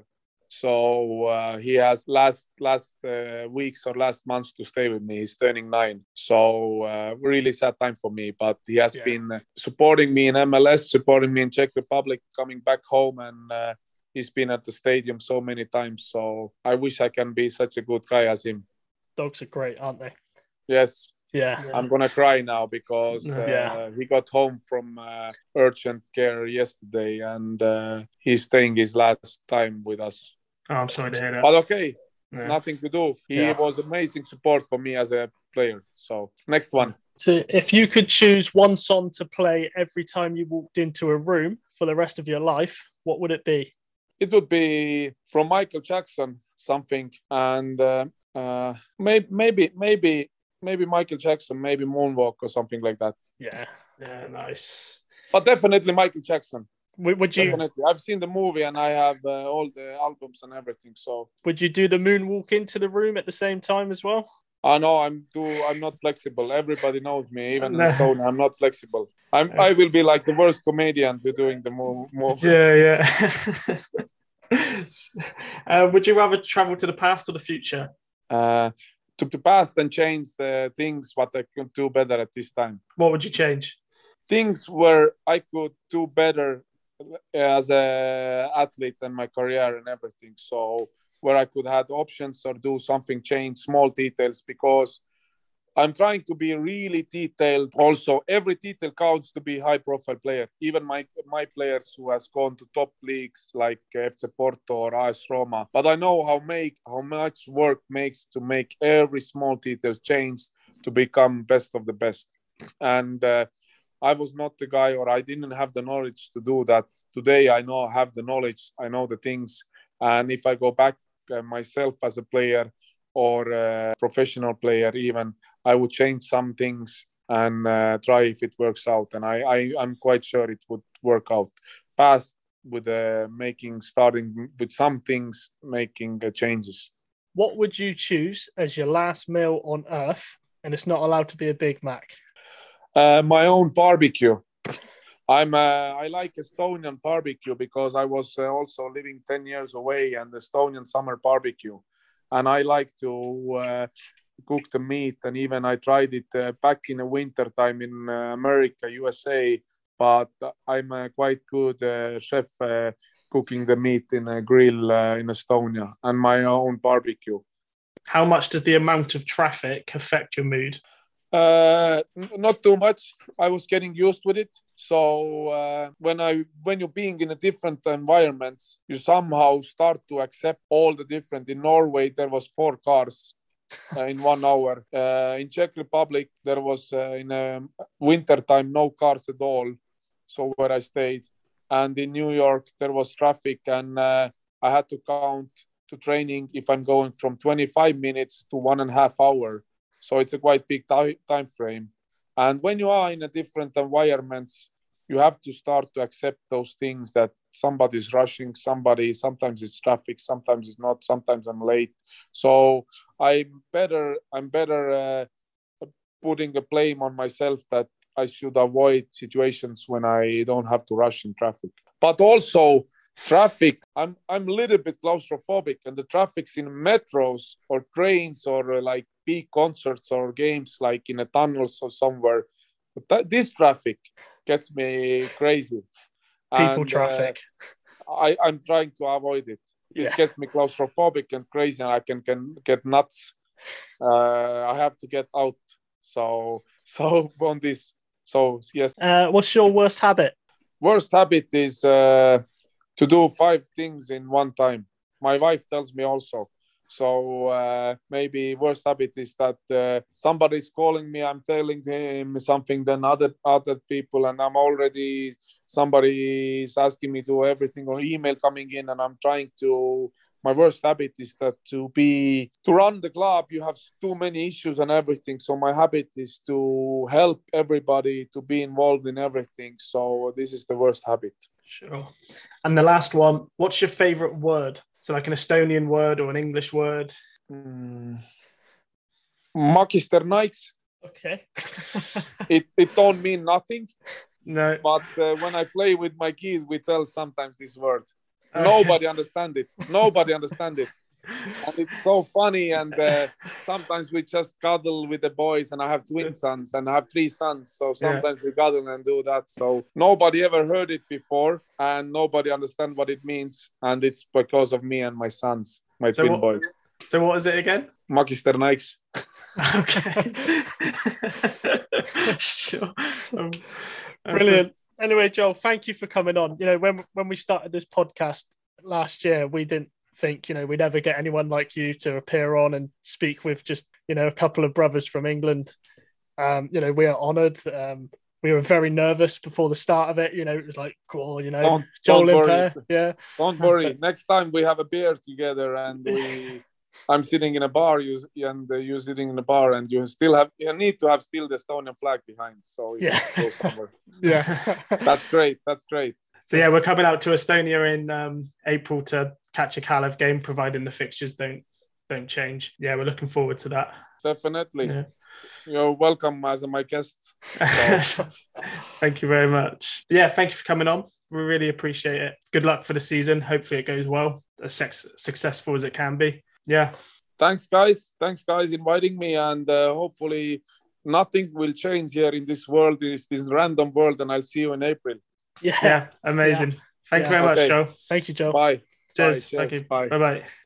[0.50, 5.20] So uh, he has last last uh, weeks or last months to stay with me.
[5.20, 8.32] He's turning nine, so uh, really sad time for me.
[8.38, 9.04] But he has Yeah.
[9.06, 13.74] been supporting me in MLS, supporting me in Czech Republic, coming back home, and uh,
[14.14, 16.06] he's been at the stadium so many times.
[16.12, 18.64] So I wish I can be such a good guy as him.
[19.18, 20.14] Dogs are great, aren't they?
[20.68, 21.64] Yes, Yeah.
[21.74, 23.90] I'm gonna cry now because uh, Yeah.
[23.98, 29.82] he got home from uh, urgent care yesterday, and uh, he's staying his last time
[29.84, 30.38] with us.
[30.70, 31.42] Oh, I'm sorry to hear that.
[31.42, 31.96] But okay,
[32.32, 32.48] Yeah.
[32.48, 33.16] nothing to do.
[33.28, 33.58] He Yeah.
[33.58, 35.84] was amazing support for me as a player.
[35.94, 40.46] So next one, So, if you could choose one song to play every time you
[40.48, 43.74] walked into a room for the rest of your life, what would it be?
[44.20, 48.06] it would be from Michael Jackson something, and uh,
[48.36, 50.30] uh, maybe maybe maybe
[50.64, 53.16] maybe Michael Jackson, maybe Moonwalk or something like that.
[53.40, 53.66] Yeah.
[54.00, 55.04] Yeah, nice.
[55.32, 56.68] but definitely Michael Jackson.
[56.98, 60.54] Would, you Definitely, I've seen the movie and I have uh, all the albums and
[60.54, 60.94] everything.
[60.96, 64.30] So would you do the moonwalk into the room at the same time as well?
[64.64, 65.46] I know I'm too.
[65.68, 66.54] I'm not flexible.
[66.54, 67.84] Everybody knows me, even No.
[67.86, 68.22] in Stone.
[68.22, 69.10] I'm not flexible.
[69.34, 69.52] I'm.
[69.60, 72.08] I will be like the worst comedian to doing the move.
[72.14, 72.42] move.
[72.44, 73.78] Yeah, yeah.
[75.68, 77.90] uh, would you rather travel to the past or the future?
[78.30, 78.70] Uh,
[79.30, 82.80] to the past and change the things what I could do better at this time.
[82.96, 83.78] What would you change?
[84.28, 86.64] Things where I could do better
[87.00, 90.34] uh, as a athlete and my career and everything.
[90.36, 95.00] So where I could have options or do something, change small details because
[95.76, 97.72] I'm trying to be really detailed.
[97.74, 100.48] Also, every detail counts to be high profile player.
[100.62, 105.26] Even my my players who has gone to top leagues like FC Porto or AS
[105.30, 105.68] Roma.
[105.74, 110.42] But I know how make how much work makes to make every small detail change
[110.84, 112.28] to become best of the best.
[112.80, 113.46] And uh,
[114.00, 116.86] I was not the guy, or I didn't have the knowledge to do that.
[117.12, 118.72] Today, I know have the knowledge.
[118.80, 119.64] I know the things,
[120.00, 120.98] and if I go back
[121.32, 122.72] uh, myself as a player
[123.14, 125.34] or a professional player, even
[125.66, 129.10] I would change some things and uh, try if it works out.
[129.14, 131.52] And I, I I'm quite sure it would work out.
[131.96, 132.36] Past
[132.66, 136.92] with uh, making starting with some things, making uh, changes.
[137.36, 140.38] What would you choose as your last meal on Earth?
[140.64, 142.12] And it's not allowed to be a Big Mac.
[142.96, 144.40] Uh, my own barbecue.
[145.28, 150.14] I'm uh, I like Estonian barbecue because I was uh, also living 10 years away
[150.14, 151.80] and Estonian summer barbecue
[152.34, 153.88] and I like to uh,
[154.46, 158.10] cook the meat and even I tried it uh, back in the winter time in
[158.10, 159.62] uh, America USA
[159.98, 160.32] but
[160.68, 161.80] I'm a quite good
[162.22, 162.48] chef
[163.30, 167.40] cooking the meat in a grill in Estonia and my own barbecue
[168.08, 170.80] How much does the amount of traffic affect your mood?
[171.34, 172.04] Uh,
[172.38, 173.16] not too much.
[173.40, 174.56] I was getting used with it.
[174.76, 180.22] So uh, when I when you're being in a different environments, you somehow start to
[180.22, 181.50] accept all the different.
[181.50, 183.34] In Norway, there was four cars
[183.98, 184.86] uh, in one hour.
[184.94, 187.70] Uh, in Czech Republic, there was uh, in um,
[188.00, 189.74] winter time no cars at all.
[190.28, 191.26] So where I stayed,
[191.72, 194.32] and in New York there was traffic, and I
[194.62, 195.50] had to count
[195.90, 199.64] to training if I'm going from 25 minutes to one and a half hour
[200.04, 201.88] so it's a quite big ti- time frame.
[202.36, 204.70] And when you are in a different environments
[205.08, 210.18] you have to start to accept those things that somebody's rushing somebody sometimes it's traffic
[210.20, 211.94] sometimes it's not sometimes i'm late.
[212.32, 212.86] So
[213.20, 215.26] i'm better i'm better uh,
[216.24, 217.88] putting a blame on myself that
[218.18, 221.72] i should avoid situations when i don't have to rush in traffic.
[222.00, 222.64] But also
[223.16, 228.74] traffic i'm i'm a little bit claustrophobic and the traffic's in metros or trains or
[228.74, 232.46] uh, like big concerts or games like in a tunnels or somewhere
[232.96, 234.00] but that, this traffic
[234.46, 235.82] gets me crazy
[236.56, 237.40] People And, uh, traffic.
[238.08, 239.60] I, I'm trying to avoid it.
[239.96, 240.16] It Yeah.
[240.16, 243.34] gets me claustrophobic and crazy, and I can can get nuts.
[244.00, 245.58] Uh, I have to get out.
[246.02, 247.96] So so on this.
[248.24, 250.34] So yes, Uh, what's your worst habit?
[250.80, 252.40] worst habit is uh,
[252.98, 254.86] to do five things in one time.
[255.22, 256.50] My wife tells me also.
[256.88, 261.24] So uh, maybe worst habit is that uh, somebody's calling me.
[261.24, 265.32] I'm telling him something, then other other people, and I'm already
[265.66, 270.12] somebody is asking me to do everything or email coming in, and I'm trying to.
[270.44, 274.48] My worst habit is that to be to run the club, you have too many
[274.48, 275.40] issues and everything.
[275.40, 279.76] So my habit is to help everybody to be involved in everything.
[279.80, 281.36] So this is the worst habit.
[281.66, 282.08] Sure.
[282.66, 284.82] And the last one, what's your favorite word?
[285.00, 287.14] So, like an Estonian word or an English word?
[287.52, 288.20] Mm.
[289.56, 290.72] Magister Nikes.
[291.06, 291.46] Okay.
[292.50, 293.88] It it don't mean nothing,
[294.46, 294.78] No.
[294.84, 298.04] but uh, when I play with my kids, we tell sometimes this word.
[298.72, 299.68] Nobody understand it.
[299.90, 300.90] Nobody understand it,
[301.66, 302.72] and it's so funny.
[302.72, 306.90] And uh, sometimes we just cuddle with the boys, and I have twin sons, and
[306.90, 307.72] I have three sons.
[307.72, 309.50] So sometimes we cuddle and do that.
[309.50, 313.72] So nobody ever heard it before, and nobody understand what it means.
[313.82, 316.74] And it's because of me and my sons, my So twin what- boys.
[317.06, 317.90] So, what is it again?
[318.08, 318.98] Magister Nikes.
[319.76, 320.34] Okay.
[322.40, 322.94] sure.
[323.38, 323.52] Um,
[324.26, 324.74] Brilliant.
[325.00, 326.58] Anyway, Joel, thank you for coming on.
[326.60, 328.46] You know, when when we started this podcast
[328.84, 332.56] last year, we didn't think you know we'd ever get anyone like you to appear
[332.56, 335.76] on and speak with just you know a couple of brothers from England.
[336.38, 337.60] Um, you know, we are honoured.
[337.68, 338.10] Um,
[338.44, 340.34] we were very nervous before the start of it.
[340.34, 342.48] You know, it was like, cool, you know, Don't, Joel don't in worry.
[342.48, 342.74] there.
[342.90, 343.14] Yeah.
[343.38, 343.98] Don't worry.
[344.02, 346.62] Next time we have a beer together and we
[347.10, 350.06] I'm sitting in a bar, you and uh, you're sitting in a bar, and you
[350.06, 352.58] still have you need to have still the Estonian flag behind.
[352.62, 353.20] So Yeah.
[353.36, 353.92] go somewhere.
[354.22, 354.78] yeah.
[354.90, 355.60] That's great.
[355.66, 356.16] That's great.
[356.48, 360.40] So yeah, we're coming out to Estonia in um, April to catch a Kalev game,
[360.42, 361.64] providing the fixtures don't
[362.10, 362.74] don't change.
[362.80, 363.94] Yeah, we're looking forward to that.
[364.24, 364.88] Definitely.
[364.88, 365.04] Yeah.
[365.66, 367.34] You're welcome as my guest.
[369.00, 370.06] thank you very much.
[370.10, 371.06] Yeah, thank you for coming on.
[371.32, 372.36] We really appreciate it.
[372.52, 373.42] Good luck for the season.
[373.42, 376.44] Hopefully, it goes well, as successful as it can be.
[376.66, 376.92] Yeah,
[377.40, 378.12] Thanks, guys.
[378.20, 380.64] Thanks, guys, inviting me, and uh, hopefully
[381.04, 384.62] nothing will change here in this world, in this, this random world, and I'll see
[384.62, 385.16] you in April.
[385.62, 385.76] yeah.
[385.84, 386.76] yeah, amazing.
[387.10, 387.42] Thank you Yeah.
[387.42, 387.88] very much, Joe.
[388.08, 388.52] Thank you, Joe.
[388.54, 388.82] Bye.
[389.16, 389.46] Cheers.
[389.52, 389.58] Bye.
[389.58, 389.82] Thank Cheers.
[389.82, 389.88] you.
[389.88, 390.08] Bye.
[390.10, 390.44] Bye bye.